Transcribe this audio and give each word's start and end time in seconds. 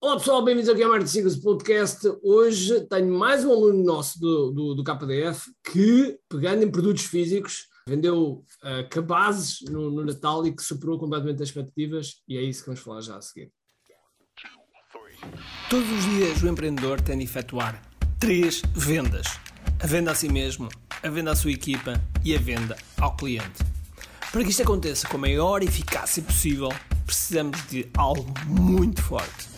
Olá 0.00 0.16
pessoal, 0.16 0.44
bem-vindos 0.44 0.70
aqui 0.70 0.80
ao 0.80 0.90
Martin 0.90 1.08
Sigas 1.08 1.34
Podcast. 1.34 2.06
Hoje 2.22 2.82
tenho 2.82 3.12
mais 3.18 3.44
um 3.44 3.50
aluno 3.50 3.82
nosso 3.82 4.20
do, 4.20 4.52
do, 4.52 4.74
do 4.76 4.84
KDF 4.84 5.50
que, 5.72 6.16
pegando 6.28 6.62
em 6.62 6.70
produtos 6.70 7.02
físicos, 7.04 7.66
vendeu 7.84 8.44
uh, 8.62 8.88
cabazes 8.90 9.58
no, 9.68 9.90
no, 9.90 10.04
Natal 10.04 10.46
e 10.46 10.54
que 10.54 10.62
superou 10.62 11.00
completamente 11.00 11.42
as 11.42 11.48
expectativas 11.48 12.22
e 12.28 12.36
é 12.36 12.42
isso 12.42 12.60
que 12.60 12.66
vamos 12.66 12.80
falar 12.80 13.00
já 13.00 13.16
a 13.16 13.20
seguir. 13.20 13.50
Todos 15.68 15.90
os 15.90 16.04
dias 16.04 16.42
o 16.44 16.48
empreendedor 16.48 17.00
tem 17.00 17.18
de 17.18 17.24
efetuar 17.24 17.82
três 18.20 18.62
vendas. 18.76 19.26
A 19.80 19.86
venda 19.88 20.12
a 20.12 20.14
si 20.14 20.28
mesmo, 20.28 20.68
a 21.02 21.08
venda 21.08 21.32
à 21.32 21.36
sua 21.36 21.50
equipa 21.50 22.00
e 22.24 22.36
a 22.36 22.38
venda 22.38 22.76
ao 23.00 23.16
cliente. 23.16 23.64
Para 24.30 24.44
que 24.44 24.50
isto 24.50 24.62
aconteça 24.62 25.08
com 25.08 25.16
a 25.16 25.20
maior 25.20 25.60
eficácia 25.60 26.22
possível, 26.22 26.68
precisamos 27.04 27.66
de 27.68 27.90
algo 27.96 28.32
muito 28.46 29.02
forte: 29.02 29.57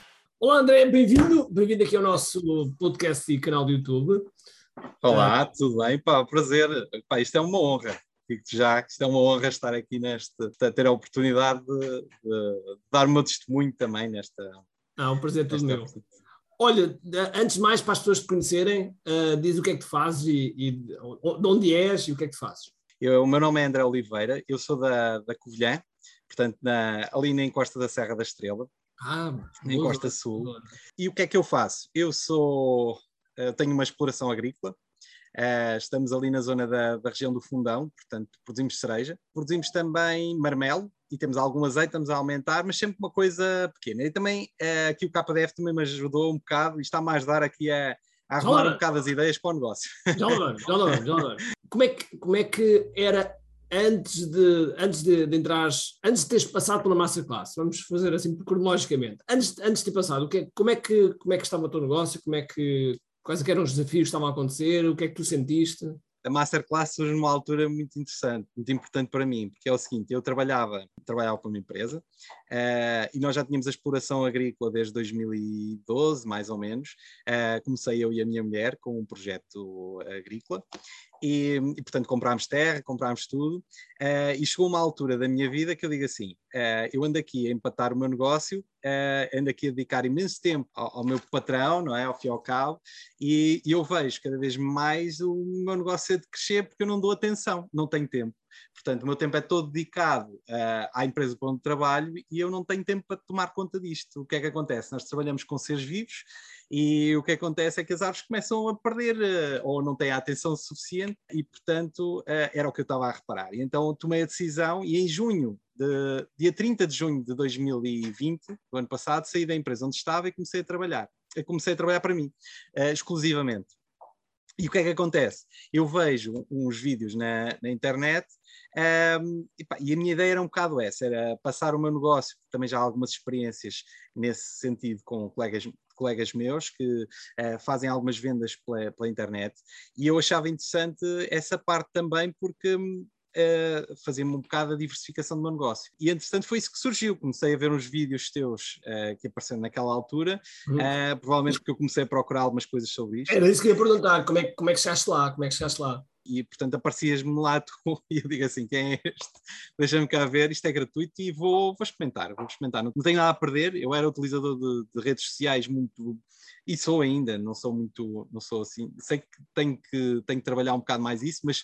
Olá 0.43 0.57
André, 0.57 0.87
bem-vindo, 0.87 1.47
bem-vindo 1.51 1.83
aqui 1.83 1.95
ao 1.95 2.01
nosso 2.01 2.73
podcast 2.79 3.31
e 3.31 3.39
canal 3.39 3.63
do 3.63 3.73
YouTube. 3.73 4.25
Olá, 5.03 5.43
uh, 5.43 5.51
tudo 5.55 5.77
bem? 5.77 5.99
Pá, 5.99 6.25
prazer. 6.25 6.67
Pá, 7.07 7.19
isto 7.19 7.37
é 7.37 7.41
uma 7.41 7.59
honra. 7.59 7.95
Digo-te 8.27 8.57
já 8.57 8.79
isto 8.79 9.03
é 9.03 9.05
uma 9.05 9.19
honra 9.19 9.49
estar 9.49 9.71
aqui 9.75 9.99
neste, 9.99 10.33
ter 10.73 10.87
a 10.87 10.91
oportunidade 10.91 11.63
de, 11.63 11.77
de, 11.77 12.07
de 12.23 12.79
dar 12.91 13.05
o 13.05 13.11
meu 13.11 13.23
testemunho 13.23 13.71
também 13.71 14.09
nesta. 14.09 14.41
Ah, 14.97 15.11
um 15.11 15.21
prazer 15.21 15.47
todo 15.47 15.63
meu. 15.63 15.85
Olha, 16.59 16.99
antes 17.35 17.57
de 17.57 17.61
mais, 17.61 17.79
para 17.79 17.93
as 17.93 17.99
pessoas 17.99 18.21
te 18.21 18.25
conhecerem, 18.25 18.97
uh, 19.07 19.37
diz 19.39 19.59
o 19.59 19.61
que 19.61 19.69
é 19.69 19.73
que 19.73 19.81
tu 19.81 19.89
fazes 19.89 20.25
e, 20.25 20.55
e, 20.57 20.71
de 20.71 21.47
onde 21.47 21.71
és 21.71 22.07
e 22.07 22.13
o 22.13 22.17
que 22.17 22.23
é 22.23 22.27
que 22.27 22.33
tu 22.33 22.39
fazes. 22.39 22.71
Eu, 22.99 23.21
o 23.21 23.27
meu 23.27 23.39
nome 23.39 23.61
é 23.61 23.65
André 23.65 23.85
Oliveira, 23.85 24.43
eu 24.47 24.57
sou 24.57 24.75
da, 24.75 25.19
da 25.19 25.35
Covilhã, 25.35 25.79
portanto, 26.27 26.57
na, 26.63 27.07
ali 27.13 27.31
na 27.31 27.43
encosta 27.43 27.77
da 27.77 27.87
Serra 27.87 28.15
da 28.15 28.23
Estrela, 28.23 28.67
ah, 29.01 29.33
na 29.63 29.73
encosta 29.73 30.09
sul. 30.09 30.43
E 30.97 31.07
o 31.07 31.13
que 31.13 31.23
é 31.23 31.27
que 31.27 31.37
eu 31.37 31.43
faço? 31.43 31.89
Eu 31.93 32.13
sou, 32.13 32.93
uh, 33.39 33.53
tenho 33.57 33.73
uma 33.73 33.83
exploração 33.83 34.29
agrícola, 34.29 34.75
uh, 35.37 35.77
estamos 35.77 36.11
ali 36.11 36.29
na 36.29 36.41
zona 36.41 36.67
da, 36.67 36.97
da, 36.97 37.09
região 37.09 37.33
do 37.33 37.41
Fundão, 37.41 37.89
portanto, 37.89 38.29
produzimos 38.45 38.79
cereja, 38.79 39.17
produzimos 39.33 39.71
também 39.71 40.37
marmelo, 40.37 40.91
e 41.11 41.17
temos 41.17 41.35
algum 41.35 41.65
azeite, 41.65 41.87
estamos 41.87 42.09
a 42.09 42.15
aumentar, 42.15 42.63
mas 42.63 42.77
sempre 42.77 42.97
uma 42.99 43.11
coisa 43.11 43.69
pequena. 43.73 44.03
E 44.03 44.11
também 44.11 44.45
uh, 44.61 44.89
aqui 44.91 45.05
o 45.05 45.11
KDF 45.11 45.53
também 45.55 45.73
me 45.73 45.81
ajudou 45.81 46.31
um 46.31 46.37
bocado 46.37 46.79
e 46.79 46.81
está-me 46.81 47.09
a 47.09 47.13
ajudar 47.13 47.43
aqui 47.43 47.69
a, 47.69 47.97
a 48.29 48.37
arrumar 48.37 48.67
um 48.67 48.71
bocado 48.73 48.97
as 48.97 49.07
ideias 49.07 49.37
para 49.37 49.51
o 49.51 49.53
negócio. 49.55 49.89
Já 50.17 50.27
lá 50.27 50.37
vamos, 50.37 50.61
já 50.61 50.77
lá 50.77 50.85
vamos, 50.85 51.05
já 51.05 51.15
lá 51.15 51.21
vamos. 51.21 51.43
Como 51.69 51.83
é 51.83 51.87
que, 51.89 52.17
como 52.17 52.35
é 52.35 52.43
que 52.43 52.91
era 52.95 53.35
antes 53.71 54.27
de, 54.27 54.75
antes 54.77 55.03
de, 55.03 55.25
de 55.25 55.37
entrares, 55.37 55.97
antes 56.03 56.23
de 56.23 56.29
teres 56.29 56.45
passado 56.45 56.83
pela 56.83 56.95
masterclass, 56.95 57.53
vamos 57.55 57.79
fazer 57.81 58.13
assim 58.13 58.37
cronologicamente, 58.37 59.23
antes, 59.29 59.57
antes 59.59 59.83
de 59.83 59.85
ter 59.85 59.93
passado, 59.93 60.25
o 60.25 60.29
que, 60.29 60.39
é, 60.39 60.47
como, 60.53 60.69
é 60.69 60.75
que, 60.75 61.13
como 61.15 61.33
é 61.33 61.37
que 61.37 61.43
estava 61.43 61.65
o 61.65 61.69
teu 61.69 61.81
negócio, 61.81 62.21
como 62.23 62.35
é 62.35 62.41
que, 62.41 62.97
quais 63.23 63.41
eram 63.47 63.63
os 63.63 63.71
desafios 63.71 64.03
que 64.03 64.07
estavam 64.07 64.27
a 64.27 64.31
acontecer, 64.31 64.85
o 64.85 64.95
que 64.95 65.05
é 65.05 65.07
que 65.07 65.15
tu 65.15 65.23
sentiste? 65.23 65.85
a 66.23 66.29
masterclass 66.29 66.93
surge 66.93 67.13
numa 67.13 67.31
altura 67.31 67.67
muito 67.67 67.99
interessante, 67.99 68.47
muito 68.55 68.71
importante 68.71 69.09
para 69.09 69.25
mim, 69.25 69.49
porque 69.49 69.67
é 69.67 69.73
o 69.73 69.77
seguinte, 69.77 70.13
eu 70.13 70.21
trabalhava, 70.21 70.85
trabalhava 71.11 71.37
para 71.37 71.49
uma 71.49 71.57
empresa 71.57 71.99
uh, 71.99 73.09
e 73.13 73.19
nós 73.19 73.35
já 73.35 73.43
tínhamos 73.43 73.67
a 73.67 73.69
exploração 73.69 74.23
agrícola 74.23 74.71
desde 74.71 74.93
2012, 74.93 76.25
mais 76.25 76.49
ou 76.49 76.57
menos. 76.57 76.95
Uh, 77.27 77.61
comecei 77.63 78.03
eu 78.03 78.13
e 78.13 78.21
a 78.21 78.25
minha 78.25 78.41
mulher 78.41 78.77
com 78.79 78.97
um 78.97 79.05
projeto 79.05 79.99
agrícola 80.07 80.63
e, 81.21 81.59
e, 81.77 81.81
portanto 81.83 82.07
comprámos 82.07 82.47
terra, 82.47 82.81
comprámos 82.81 83.27
tudo, 83.27 83.57
uh, 84.01 84.33
e 84.39 84.45
chegou 84.45 84.67
uma 84.67 84.79
altura 84.79 85.17
da 85.17 85.27
minha 85.27 85.49
vida 85.49 85.75
que 85.75 85.85
eu 85.85 85.89
digo 85.89 86.05
assim, 86.05 86.35
eu 86.91 87.03
ando 87.03 87.17
aqui 87.17 87.47
a 87.47 87.51
empatar 87.51 87.93
o 87.93 87.95
meu 87.95 88.09
negócio, 88.09 88.63
ando 89.33 89.49
aqui 89.49 89.67
a 89.67 89.71
dedicar 89.71 90.05
imenso 90.05 90.41
tempo 90.41 90.69
ao, 90.73 90.97
ao, 90.97 91.05
meu 91.05 91.17
patrão, 91.31 91.81
não 91.81 91.95
é, 91.95 92.03
ao 92.03 92.19
fim 92.19 92.27
e 92.27 92.31
ao 92.31 92.41
cabo, 92.41 92.81
e, 93.19 93.61
e 93.65 93.71
eu 93.71 93.83
vejo 93.83 94.19
cada 94.21 94.37
vez 94.37 94.57
mais 94.57 95.21
o 95.21 95.33
meu 95.35 95.77
negócio 95.77 96.15
a 96.15 96.19
crescer 96.29 96.67
porque 96.67 96.83
eu 96.83 96.87
não 96.87 96.99
dou 96.99 97.11
atenção, 97.11 97.69
não 97.71 97.87
tenho 97.87 98.07
tempo. 98.07 98.35
Portanto, 98.73 99.03
o 99.03 99.05
meu 99.05 99.15
tempo 99.15 99.37
é 99.37 99.41
todo 99.41 99.71
dedicado 99.71 100.33
uh, 100.33 100.89
à 100.93 101.05
empresa 101.05 101.35
para 101.37 101.49
onde 101.49 101.61
trabalho 101.61 102.13
e 102.29 102.39
eu 102.39 102.49
não 102.49 102.63
tenho 102.63 102.83
tempo 102.83 103.05
para 103.07 103.17
tomar 103.17 103.53
conta 103.53 103.79
disto. 103.79 104.21
O 104.21 104.25
que 104.25 104.35
é 104.35 104.41
que 104.41 104.47
acontece? 104.47 104.91
Nós 104.91 105.05
trabalhamos 105.05 105.43
com 105.43 105.57
seres 105.57 105.83
vivos 105.83 106.23
e 106.69 107.15
o 107.15 107.23
que 107.23 107.33
acontece 107.33 107.81
é 107.81 107.83
que 107.83 107.93
as 107.93 108.01
árvores 108.01 108.25
começam 108.25 108.67
a 108.67 108.75
perder 108.75 109.17
uh, 109.17 109.67
ou 109.67 109.83
não 109.83 109.95
têm 109.95 110.11
a 110.11 110.17
atenção 110.17 110.55
suficiente 110.55 111.17
e, 111.31 111.43
portanto, 111.43 112.19
uh, 112.19 112.49
era 112.53 112.67
o 112.67 112.71
que 112.71 112.81
eu 112.81 112.83
estava 112.83 113.07
a 113.07 113.11
reparar. 113.11 113.53
E 113.53 113.61
então 113.61 113.93
tomei 113.95 114.23
a 114.23 114.25
decisão 114.25 114.83
e 114.83 114.97
em 114.97 115.07
junho, 115.07 115.59
de, 115.75 116.27
dia 116.37 116.53
30 116.53 116.87
de 116.87 116.95
junho 116.95 117.23
de 117.23 117.35
2020, 117.35 118.45
do 118.71 118.77
ano 118.77 118.87
passado, 118.87 119.25
saí 119.25 119.45
da 119.45 119.55
empresa 119.55 119.85
onde 119.85 119.95
estava 119.95 120.27
e 120.27 120.31
comecei 120.31 120.61
a 120.61 120.63
trabalhar. 120.65 121.09
Eu 121.35 121.45
comecei 121.45 121.73
a 121.73 121.75
trabalhar 121.77 122.01
para 122.01 122.13
mim, 122.13 122.31
exclusivamente. 122.91 123.80
E 124.61 124.67
o 124.67 124.69
que 124.69 124.77
é 124.77 124.83
que 124.83 124.89
acontece? 124.89 125.47
Eu 125.73 125.87
vejo 125.87 126.45
uns 126.51 126.79
vídeos 126.79 127.15
na, 127.15 127.57
na 127.63 127.71
internet 127.71 128.27
um, 129.19 129.47
e, 129.57 129.65
pá, 129.65 129.75
e, 129.79 129.91
a 129.91 129.97
minha 129.97 130.13
ideia 130.13 130.33
era 130.33 130.41
um 130.41 130.45
bocado 130.45 130.79
essa, 130.79 131.03
era 131.03 131.35
passar 131.41 131.73
o 131.73 131.79
meu 131.79 131.91
negócio, 131.91 132.37
também 132.51 132.69
já 132.69 132.77
há 132.77 132.81
algumas 132.81 133.09
experiências 133.09 133.83
nesse 134.15 134.59
sentido 134.59 135.01
com 135.03 135.31
colegas, 135.31 135.67
colegas 135.95 136.33
meus 136.33 136.69
que 136.69 136.85
uh, 137.03 137.59
fazem 137.59 137.89
algumas 137.89 138.19
vendas 138.19 138.55
pela, 138.55 138.91
pela, 138.91 139.09
internet 139.09 139.55
e 139.97 140.05
eu 140.05 140.19
achava 140.19 140.47
interessante 140.47 141.03
essa 141.31 141.57
parte 141.57 141.89
também 141.91 142.31
porque 142.39 142.77
uh, 143.35 143.95
fazia-me 144.03 144.35
um 144.35 144.41
bocado 144.41 144.73
a 144.73 144.77
diversificação 144.77 145.37
do 145.37 145.43
meu 145.43 145.51
negócio. 145.51 145.91
E 145.99 146.09
entretanto 146.09 146.45
foi 146.45 146.57
isso 146.57 146.71
que 146.71 146.79
surgiu. 146.79 147.15
Comecei 147.15 147.53
a 147.53 147.57
ver 147.57 147.71
uns 147.71 147.85
vídeos 147.85 148.31
teus 148.31 148.79
uh, 148.85 149.17
que 149.19 149.27
apareceram 149.27 149.61
naquela 149.61 149.93
altura, 149.93 150.41
uhum. 150.67 150.77
uh, 150.77 151.19
provavelmente 151.19 151.59
porque 151.59 151.71
eu 151.71 151.75
comecei 151.75 152.03
a 152.03 152.07
procurar 152.07 152.41
algumas 152.41 152.65
coisas 152.65 152.89
sobre 152.89 153.21
isto. 153.21 153.33
Era 153.33 153.49
isso 153.49 153.61
que 153.61 153.67
eu 153.69 153.73
ia 153.73 153.77
perguntar: 153.77 154.23
como 154.25 154.39
é, 154.39 154.43
como 154.43 154.69
é 154.69 154.73
que 154.73 154.79
chegaste 154.79 155.09
lá? 155.09 155.31
Como 155.31 155.43
é 155.43 155.49
que 155.49 155.55
chegaste 155.55 155.81
lá? 155.81 156.03
E 156.23 156.43
portanto 156.43 156.75
aparecias-me 156.75 157.33
lá 157.39 157.59
tu, 157.59 157.73
e 158.09 158.17
eu 158.17 158.27
digo 158.27 158.45
assim: 158.45 158.67
quem 158.67 158.93
é 158.93 159.01
este? 159.03 159.31
Deixa-me 159.77 160.07
cá 160.07 160.25
ver, 160.25 160.51
isto 160.51 160.65
é 160.65 160.71
gratuito 160.71 161.21
e 161.21 161.31
vou, 161.31 161.75
vou 161.75 161.83
experimentar. 161.83 162.33
Vou 162.35 162.45
experimentar. 162.45 162.83
Não, 162.83 162.91
não 162.95 163.03
tenho 163.03 163.17
nada 163.17 163.29
a 163.29 163.33
perder. 163.33 163.75
Eu 163.75 163.93
era 163.93 164.07
utilizador 164.07 164.57
de, 164.57 164.87
de 164.93 165.01
redes 165.03 165.25
sociais 165.25 165.67
muito 165.67 166.19
e 166.65 166.77
sou 166.77 167.01
ainda, 167.01 167.37
não 167.37 167.53
sou 167.53 167.73
muito, 167.73 168.27
não 168.31 168.39
sou 168.39 168.61
assim, 168.61 168.93
sei 168.99 169.19
que 169.19 169.27
tenho 169.53 169.77
que, 169.77 170.21
tenho 170.25 170.39
que 170.39 170.45
trabalhar 170.45 170.73
um 170.73 170.79
bocado 170.79 171.01
mais 171.01 171.23
isso, 171.23 171.41
mas 171.43 171.63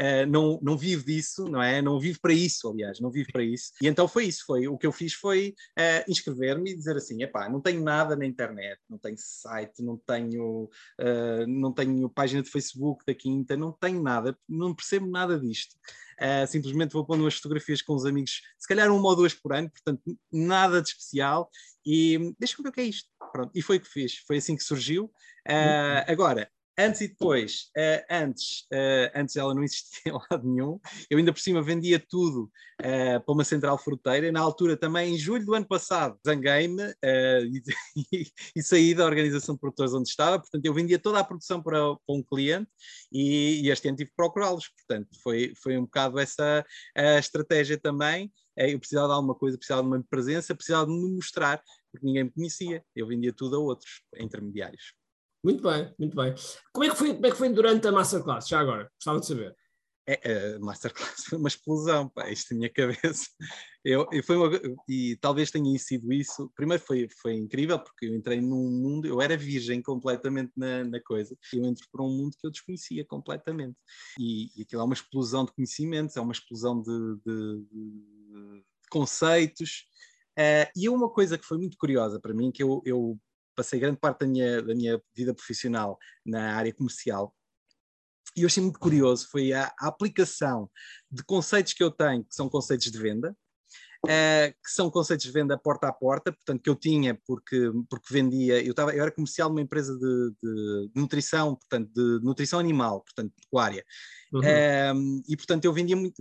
uh, 0.00 0.26
não, 0.28 0.58
não 0.62 0.76
vivo 0.76 1.04
disso, 1.04 1.48
não 1.48 1.62
é? 1.62 1.80
Não 1.80 1.98
vivo 1.98 2.20
para 2.20 2.32
isso, 2.32 2.68
aliás, 2.68 3.00
não 3.00 3.10
vivo 3.10 3.28
para 3.32 3.42
isso. 3.42 3.72
E 3.80 3.86
então 3.86 4.06
foi 4.06 4.24
isso, 4.24 4.44
foi 4.46 4.68
o 4.68 4.78
que 4.78 4.86
eu 4.86 4.92
fiz 4.92 5.14
foi 5.14 5.54
uh, 5.78 6.10
inscrever-me 6.10 6.72
e 6.72 6.76
dizer 6.76 6.96
assim, 6.96 7.22
epá, 7.22 7.48
não 7.48 7.60
tenho 7.60 7.82
nada 7.82 8.16
na 8.16 8.26
internet, 8.26 8.80
não 8.88 8.98
tenho 8.98 9.16
site, 9.18 9.82
não 9.82 9.96
tenho, 9.96 10.64
uh, 11.00 11.46
não 11.46 11.72
tenho 11.72 12.08
página 12.08 12.42
de 12.42 12.50
Facebook 12.50 13.04
da 13.06 13.14
Quinta, 13.14 13.56
não 13.56 13.72
tenho 13.72 14.02
nada, 14.02 14.36
não 14.48 14.74
percebo 14.74 15.06
nada 15.06 15.38
disto. 15.38 15.74
Uh, 16.14 16.46
simplesmente 16.46 16.92
vou 16.92 17.04
pondo 17.04 17.22
umas 17.24 17.34
fotografias 17.34 17.82
com 17.82 17.94
os 17.94 18.06
amigos, 18.06 18.40
se 18.58 18.68
calhar 18.68 18.90
uma 18.90 19.08
ou 19.08 19.16
duas 19.16 19.34
por 19.34 19.52
ano, 19.52 19.68
portanto, 19.70 20.02
nada 20.32 20.80
de 20.80 20.88
especial, 20.88 21.50
e 21.84 22.34
deixa-me 22.38 22.62
ver 22.62 22.68
o 22.68 22.72
que 22.72 22.80
é 22.80 22.84
isto. 22.84 23.08
Pronto, 23.32 23.50
e 23.54 23.60
foi 23.60 23.78
o 23.78 23.80
que 23.80 23.88
fiz, 23.88 24.18
foi 24.26 24.36
assim 24.36 24.56
que 24.56 24.62
surgiu. 24.62 25.06
Uh, 25.46 26.04
agora, 26.06 26.48
antes 26.78 27.00
e 27.00 27.08
depois, 27.08 27.70
uh, 27.76 28.04
antes, 28.10 28.62
uh, 28.72 29.10
antes 29.14 29.36
ela 29.36 29.54
não 29.54 29.62
existia 29.62 30.12
em 30.12 30.12
lado 30.30 30.48
nenhum, 30.48 30.80
eu 31.08 31.18
ainda 31.18 31.32
por 31.32 31.40
cima 31.40 31.62
vendia 31.62 31.98
tudo 31.98 32.50
uh, 32.80 33.20
para 33.24 33.32
uma 33.32 33.44
central 33.44 33.78
fruteira, 33.78 34.30
na 34.32 34.40
altura 34.40 34.76
também, 34.76 35.14
em 35.14 35.18
julho 35.18 35.44
do 35.44 35.54
ano 35.54 35.66
passado, 35.66 36.18
zanguei-me 36.26 36.82
e, 37.02 37.62
e, 38.12 38.26
e, 38.56 38.62
saí 38.62 38.94
da 38.94 39.04
organização 39.04 39.54
de 39.54 39.60
produtores 39.60 39.94
onde 39.94 40.08
estava, 40.08 40.38
portanto 40.38 40.64
eu 40.64 40.74
vendia 40.74 40.98
toda 40.98 41.20
a 41.20 41.24
produção 41.24 41.62
para, 41.62 41.78
para 41.78 42.16
um 42.16 42.22
cliente 42.22 42.70
e, 43.12 43.62
e, 43.64 43.70
este 43.70 43.88
ano 43.88 43.96
tive 43.96 44.10
que 44.10 44.16
procurá-los, 44.16 44.68
portanto 44.68 45.08
foi, 45.22 45.52
foi 45.62 45.78
um 45.78 45.84
bocado 45.84 46.18
essa 46.18 46.64
a 46.96 47.18
estratégia 47.18 47.78
também, 47.78 48.32
eu 48.56 48.78
precisava 48.78 49.08
de 49.08 49.14
alguma 49.14 49.34
coisa, 49.34 49.56
precisava 49.56 49.82
de 49.82 49.88
uma 49.88 50.02
presença, 50.08 50.54
precisava 50.54 50.86
de 50.86 50.92
me 50.92 51.14
mostrar, 51.14 51.62
porque 51.90 52.06
ninguém 52.06 52.24
me 52.24 52.30
conhecia, 52.30 52.84
eu 52.94 53.06
vendia 53.06 53.32
tudo 53.32 53.56
a 53.56 53.58
outros 53.58 54.02
intermediários. 54.16 54.94
Muito 55.44 55.62
bem, 55.62 55.94
muito 55.98 56.16
bem. 56.16 56.34
Como 56.72 56.84
é 56.86 56.90
que 56.90 56.96
foi, 56.96 57.12
como 57.12 57.26
é 57.26 57.30
que 57.30 57.36
foi 57.36 57.50
durante 57.50 57.86
a 57.86 57.92
masterclass, 57.92 58.48
já 58.48 58.60
agora? 58.60 58.90
Gostava 58.94 59.20
de 59.20 59.26
saber. 59.26 59.54
é, 60.06 60.54
a 60.54 60.58
Masterclass 60.58 61.24
foi 61.28 61.38
uma 61.38 61.48
explosão, 61.48 62.08
pá, 62.08 62.30
isto 62.30 62.54
na 62.54 62.58
minha 62.58 62.70
cabeça. 62.72 63.26
Eu, 63.84 64.08
eu 64.10 64.24
foi 64.24 64.36
uma, 64.36 64.50
e 64.88 65.18
talvez 65.20 65.50
tenha 65.50 65.78
sido 65.78 66.10
isso. 66.10 66.50
Primeiro 66.56 66.82
foi, 66.82 67.06
foi 67.20 67.34
incrível, 67.34 67.78
porque 67.78 68.06
eu 68.06 68.14
entrei 68.14 68.40
num 68.40 68.70
mundo, 68.70 69.06
eu 69.06 69.20
era 69.20 69.36
virgem 69.36 69.82
completamente 69.82 70.50
na, 70.56 70.82
na 70.82 70.98
coisa, 71.02 71.36
eu 71.52 71.62
entro 71.66 71.86
para 71.92 72.02
um 72.02 72.08
mundo 72.08 72.34
que 72.40 72.46
eu 72.46 72.50
desconhecia 72.50 73.04
completamente. 73.04 73.76
E, 74.18 74.46
e 74.58 74.62
aquilo 74.62 74.80
é 74.80 74.84
uma 74.86 74.94
explosão 74.94 75.44
de 75.44 75.52
conhecimentos, 75.52 76.16
é 76.16 76.20
uma 76.22 76.32
explosão 76.32 76.80
de, 76.80 77.16
de, 77.16 77.66
de, 77.70 78.62
de 78.62 78.64
conceitos. 78.88 79.84
Uh, 80.38 80.66
e 80.74 80.88
uma 80.88 81.10
coisa 81.10 81.36
que 81.36 81.44
foi 81.44 81.58
muito 81.58 81.76
curiosa 81.76 82.18
para 82.18 82.32
mim, 82.34 82.50
que 82.50 82.62
eu, 82.62 82.82
eu 82.86 83.20
passei 83.54 83.78
grande 83.80 83.98
parte 83.98 84.20
da 84.20 84.26
minha, 84.26 84.62
da 84.62 84.74
minha 84.74 85.02
vida 85.14 85.34
profissional 85.34 85.98
na 86.24 86.56
área 86.56 86.72
comercial, 86.72 87.34
e 88.36 88.42
eu 88.42 88.46
achei 88.46 88.62
muito 88.62 88.80
curioso, 88.80 89.28
foi 89.30 89.52
a, 89.52 89.72
a, 89.78 89.86
aplicação 89.86 90.68
de 91.10 91.22
conceitos 91.22 91.72
que 91.72 91.82
eu 91.82 91.90
tenho, 91.90 92.24
que 92.24 92.34
são 92.34 92.48
conceitos 92.48 92.90
de 92.90 92.98
venda, 92.98 93.36
uh, 94.04 94.52
que 94.62 94.70
são 94.70 94.90
conceitos 94.90 95.26
de 95.26 95.32
venda 95.32 95.58
porta 95.58 95.88
a 95.88 95.92
porta, 95.92 96.32
portanto, 96.32 96.62
que 96.62 96.70
eu 96.70 96.74
tinha 96.74 97.18
porque, 97.26 97.70
porque 97.88 98.12
vendia, 98.12 98.64
eu, 98.64 98.74
tava, 98.74 98.94
eu 98.94 99.02
era 99.02 99.10
comercial 99.10 99.48
numa 99.48 99.60
empresa 99.60 99.94
de, 99.98 100.30
de, 100.42 100.88
de 100.88 101.00
nutrição, 101.00 101.56
portanto, 101.56 101.90
de 101.92 102.24
nutrição 102.24 102.58
animal, 102.58 103.00
portanto, 103.00 103.32
pecuária. 103.40 103.84
Uhum. 104.32 104.40
Um, 104.96 105.22
e 105.28 105.36
portanto 105.36 105.64
eu 105.64 105.72
vendia 105.72 105.94
muito, 105.94 106.20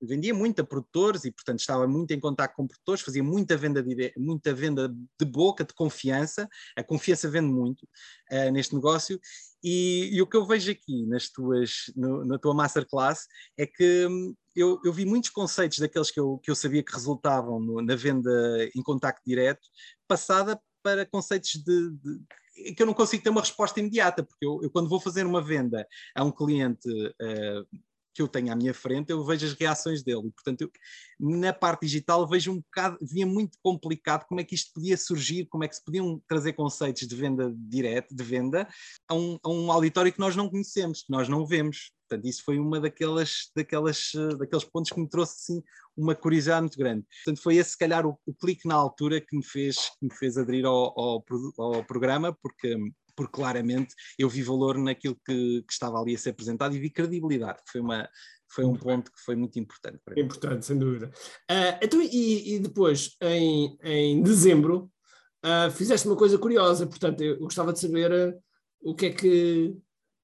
vendia 0.00 0.32
muito 0.32 0.60
a 0.60 0.64
produtores 0.64 1.24
e 1.24 1.32
portanto 1.32 1.58
estava 1.58 1.88
muito 1.88 2.12
em 2.12 2.20
contato 2.20 2.54
com 2.54 2.68
produtores, 2.68 3.02
fazia 3.02 3.22
muita 3.22 3.56
venda 3.56 3.82
de, 3.82 4.12
muita 4.16 4.54
venda 4.54 4.88
de 4.88 5.26
boca, 5.26 5.64
de 5.64 5.74
confiança, 5.74 6.48
a 6.76 6.84
confiança 6.84 7.28
vende 7.28 7.52
muito 7.52 7.88
uh, 8.30 8.50
neste 8.50 8.74
negócio. 8.74 9.20
E, 9.62 10.10
e, 10.12 10.22
o 10.22 10.26
que 10.26 10.36
eu 10.36 10.46
vejo 10.46 10.70
aqui 10.70 11.04
nas 11.06 11.28
tuas, 11.28 11.90
no, 11.96 12.24
na 12.24 12.38
tua 12.38 12.54
masterclass 12.54 13.26
é 13.56 13.66
que 13.66 14.06
hum, 14.06 14.34
eu, 14.54 14.80
eu, 14.84 14.92
vi 14.92 15.04
muitos 15.04 15.30
conceitos 15.30 15.78
daqueles 15.78 16.10
que 16.10 16.20
eu, 16.20 16.38
que 16.38 16.50
eu 16.50 16.54
sabia 16.54 16.82
que 16.82 16.92
resultavam 16.92 17.58
no, 17.58 17.82
na 17.82 17.96
venda 17.96 18.30
em 18.74 18.82
contacto 18.82 19.22
direto, 19.26 19.66
passada 20.06 20.60
para 20.82 21.04
conceitos 21.04 21.54
de, 21.54 21.90
de 21.90 22.74
que 22.74 22.82
eu 22.82 22.86
não 22.86 22.94
consigo 22.94 23.22
ter 23.22 23.30
uma 23.30 23.40
resposta 23.40 23.78
imediata, 23.80 24.22
porque 24.22 24.44
eu, 24.44 24.60
eu 24.62 24.70
quando 24.70 24.88
vou 24.88 25.00
fazer 25.00 25.24
uma 25.24 25.42
venda 25.42 25.86
a 26.14 26.24
um 26.24 26.32
cliente 26.32 26.88
uh, 26.88 27.78
que 28.18 28.22
eu 28.22 28.26
tenho 28.26 28.52
à 28.52 28.56
minha 28.56 28.74
frente, 28.74 29.10
eu 29.10 29.24
vejo 29.24 29.46
as 29.46 29.52
reações 29.52 30.02
dele. 30.02 30.32
Portanto, 30.34 30.62
eu, 30.62 30.70
na 31.20 31.52
parte 31.52 31.82
digital, 31.82 32.26
vejo 32.26 32.50
um 32.50 32.56
bocado, 32.56 32.98
via 33.00 33.24
muito 33.24 33.56
complicado 33.62 34.26
como 34.26 34.40
é 34.40 34.44
que 34.44 34.56
isto 34.56 34.72
podia 34.74 34.96
surgir, 34.96 35.46
como 35.46 35.62
é 35.62 35.68
que 35.68 35.76
se 35.76 35.84
podiam 35.84 36.20
trazer 36.26 36.54
conceitos 36.54 37.06
de 37.06 37.14
venda 37.14 37.54
direta, 37.56 38.12
de 38.12 38.24
venda, 38.24 38.68
a 39.06 39.14
um, 39.14 39.38
a 39.40 39.48
um 39.48 39.70
auditório 39.70 40.12
que 40.12 40.18
nós 40.18 40.34
não 40.34 40.50
conhecemos, 40.50 41.02
que 41.02 41.12
nós 41.12 41.28
não 41.28 41.46
vemos. 41.46 41.92
Portanto, 42.08 42.26
isso 42.26 42.42
foi 42.42 42.58
uma 42.58 42.80
daquelas, 42.80 43.50
daquelas, 43.54 44.10
daqueles 44.36 44.64
pontos 44.64 44.90
que 44.90 44.98
me 44.98 45.08
trouxe 45.08 45.34
assim, 45.34 45.62
uma 45.96 46.14
curiosidade 46.14 46.62
muito 46.62 46.78
grande. 46.78 47.06
Portanto, 47.24 47.40
foi 47.40 47.56
esse, 47.56 47.70
se 47.70 47.78
calhar, 47.78 48.04
o, 48.04 48.18
o 48.26 48.34
clique 48.34 48.66
na 48.66 48.74
altura 48.74 49.20
que 49.20 49.36
me 49.36 49.44
fez, 49.44 49.76
que 49.76 50.06
me 50.06 50.14
fez 50.14 50.36
aderir 50.36 50.64
ao, 50.64 50.98
ao, 50.98 51.24
ao 51.58 51.84
programa, 51.84 52.36
porque 52.42 52.76
porque 53.18 53.32
claramente 53.32 53.96
eu 54.16 54.28
vi 54.28 54.44
valor 54.44 54.78
naquilo 54.78 55.18
que, 55.26 55.62
que, 55.62 55.72
estava 55.72 56.00
ali 56.00 56.14
a 56.14 56.18
ser 56.18 56.30
apresentado 56.30 56.76
e 56.76 56.78
vi 56.78 56.88
credibilidade, 56.88 57.58
que 57.64 57.72
foi, 57.72 57.80
uma, 57.80 58.08
foi 58.48 58.64
um 58.64 58.76
ponto 58.76 59.10
que 59.10 59.20
foi 59.24 59.34
muito 59.34 59.58
importante 59.58 59.98
para 60.04 60.14
mim. 60.14 60.20
Importante, 60.20 60.64
sem 60.64 60.78
dúvida. 60.78 61.10
Uh, 61.50 61.82
então, 61.82 62.00
e, 62.00 62.54
e, 62.54 62.58
depois, 62.60 63.16
em, 63.20 63.76
em 63.82 64.22
dezembro, 64.22 64.88
uh, 65.44 65.68
fizeste 65.72 66.06
uma 66.06 66.16
coisa 66.16 66.38
curiosa, 66.38 66.86
portanto, 66.86 67.20
eu 67.22 67.40
gostava 67.40 67.72
de 67.72 67.80
saber 67.80 68.12
uh, 68.12 68.40
o 68.82 68.94
que 68.94 69.06
é 69.06 69.10
que 69.10 69.76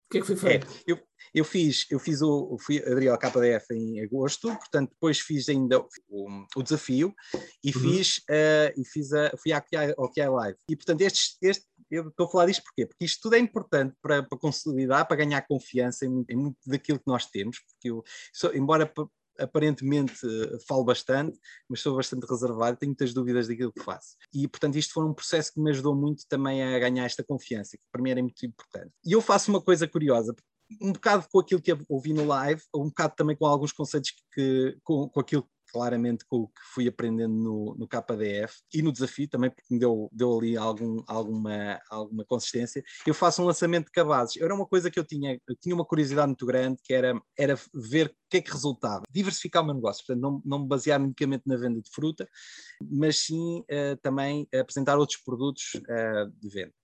o 0.06 0.10
que 0.14 0.18
é 0.18 0.20
que 0.20 0.26
foi 0.28 0.36
feito? 0.36 0.68
É, 0.68 0.92
eu, 0.92 1.00
eu 1.34 1.44
fiz, 1.44 1.86
eu 1.90 1.98
fiz 1.98 2.22
o, 2.22 2.56
fui 2.60 2.78
aderi 2.78 3.08
ao 3.08 3.18
KDF 3.18 3.72
em 3.72 4.00
agosto, 4.04 4.46
portanto 4.48 4.90
depois 4.90 5.18
fiz 5.18 5.48
ainda 5.48 5.80
o, 6.08 6.46
o 6.54 6.62
desafio 6.62 7.12
e 7.64 7.72
uhum. 7.74 7.80
fiz, 7.80 8.20
e 8.76 8.84
fiz 8.84 9.12
a, 9.12 9.32
fui 9.36 9.50
ao 9.52 10.12
QI 10.12 10.28
Live. 10.28 10.58
E 10.70 10.76
portanto 10.76 11.00
este, 11.00 11.36
este, 11.42 11.66
eu 11.90 12.08
estou 12.08 12.26
a 12.26 12.30
falar 12.30 12.46
disto 12.46 12.62
porquê? 12.64 12.86
Porque 12.86 13.04
isto 13.04 13.20
tudo 13.22 13.36
é 13.36 13.38
importante 13.38 13.94
para, 14.02 14.22
para 14.22 14.38
consolidar, 14.38 15.06
para 15.06 15.16
ganhar 15.16 15.42
confiança 15.42 16.06
em 16.06 16.24
em 16.28 16.36
muito 16.36 16.58
daquilo 16.66 16.98
que 16.98 17.06
nós 17.06 17.26
temos, 17.26 17.58
porque 17.60 17.90
eu, 17.90 18.02
sou, 18.32 18.54
embora 18.54 18.90
aparentemente 19.38 20.14
eh, 20.24 20.58
falo 20.66 20.84
bastante, 20.84 21.38
mas 21.68 21.80
sou 21.80 21.96
bastante 21.96 22.24
reservado, 22.24 22.76
tenho 22.76 22.90
muitas 22.90 23.12
dúvidas 23.12 23.48
daquilo 23.48 23.72
que 23.72 23.82
faço. 23.82 24.16
E, 24.32 24.46
portanto, 24.48 24.76
isto 24.76 24.92
foi 24.92 25.04
um 25.04 25.14
processo 25.14 25.52
que 25.52 25.60
me 25.60 25.70
ajudou 25.70 25.94
muito 25.94 26.24
também 26.28 26.62
a 26.62 26.78
ganhar 26.78 27.04
esta 27.04 27.24
confiança, 27.24 27.76
que 27.76 27.84
para 27.90 28.02
mim 28.02 28.10
era 28.10 28.22
muito 28.22 28.44
importante. 28.44 28.92
E 29.04 29.12
eu 29.12 29.20
faço 29.20 29.50
uma 29.50 29.60
coisa 29.60 29.88
curiosa, 29.88 30.34
um 30.80 30.92
bocado 30.92 31.26
com 31.30 31.38
aquilo 31.40 31.60
que 31.60 31.76
ouvi 31.88 32.12
no 32.12 32.26
live, 32.26 32.62
um 32.74 32.88
bocado 32.88 33.14
também 33.16 33.36
com 33.36 33.46
alguns 33.46 33.72
conceitos 33.72 34.12
que, 34.32 34.76
com, 34.82 35.08
com 35.08 35.20
aquilo 35.20 35.48
claramente 35.74 36.24
com 36.24 36.36
o 36.36 36.46
que 36.46 36.60
fui 36.72 36.86
aprendendo 36.86 37.34
no, 37.34 37.74
no 37.76 37.88
KDF 37.88 38.62
e 38.72 38.80
no 38.80 38.92
desafio 38.92 39.28
também, 39.28 39.50
porque 39.50 39.74
me 39.74 39.80
deu, 39.80 40.08
deu 40.12 40.38
ali 40.38 40.56
algum, 40.56 41.02
alguma, 41.04 41.80
alguma 41.90 42.24
consistência. 42.24 42.80
Eu 43.04 43.12
faço 43.12 43.42
um 43.42 43.44
lançamento 43.44 43.86
de 43.86 43.90
cabazes. 43.90 44.40
Era 44.40 44.54
uma 44.54 44.66
coisa 44.66 44.88
que 44.88 45.00
eu 45.00 45.04
tinha, 45.04 45.36
eu 45.48 45.56
tinha 45.56 45.74
uma 45.74 45.84
curiosidade 45.84 46.28
muito 46.28 46.46
grande, 46.46 46.80
que 46.80 46.94
era, 46.94 47.20
era 47.36 47.58
ver 47.74 48.06
o 48.06 48.14
que 48.30 48.36
é 48.36 48.40
que 48.40 48.52
resultava. 48.52 49.02
Diversificar 49.10 49.64
o 49.64 49.66
meu 49.66 49.74
negócio, 49.74 50.04
portanto, 50.06 50.22
não, 50.22 50.40
não 50.44 50.60
me 50.60 50.68
basear 50.68 51.02
unicamente 51.02 51.42
na 51.44 51.56
venda 51.56 51.82
de 51.82 51.90
fruta, 51.90 52.28
mas 52.80 53.16
sim 53.18 53.58
uh, 53.62 53.96
também 54.00 54.46
apresentar 54.54 54.96
outros 54.96 55.18
produtos 55.24 55.74
uh, 55.74 56.30
de 56.40 56.48
venda. 56.48 56.83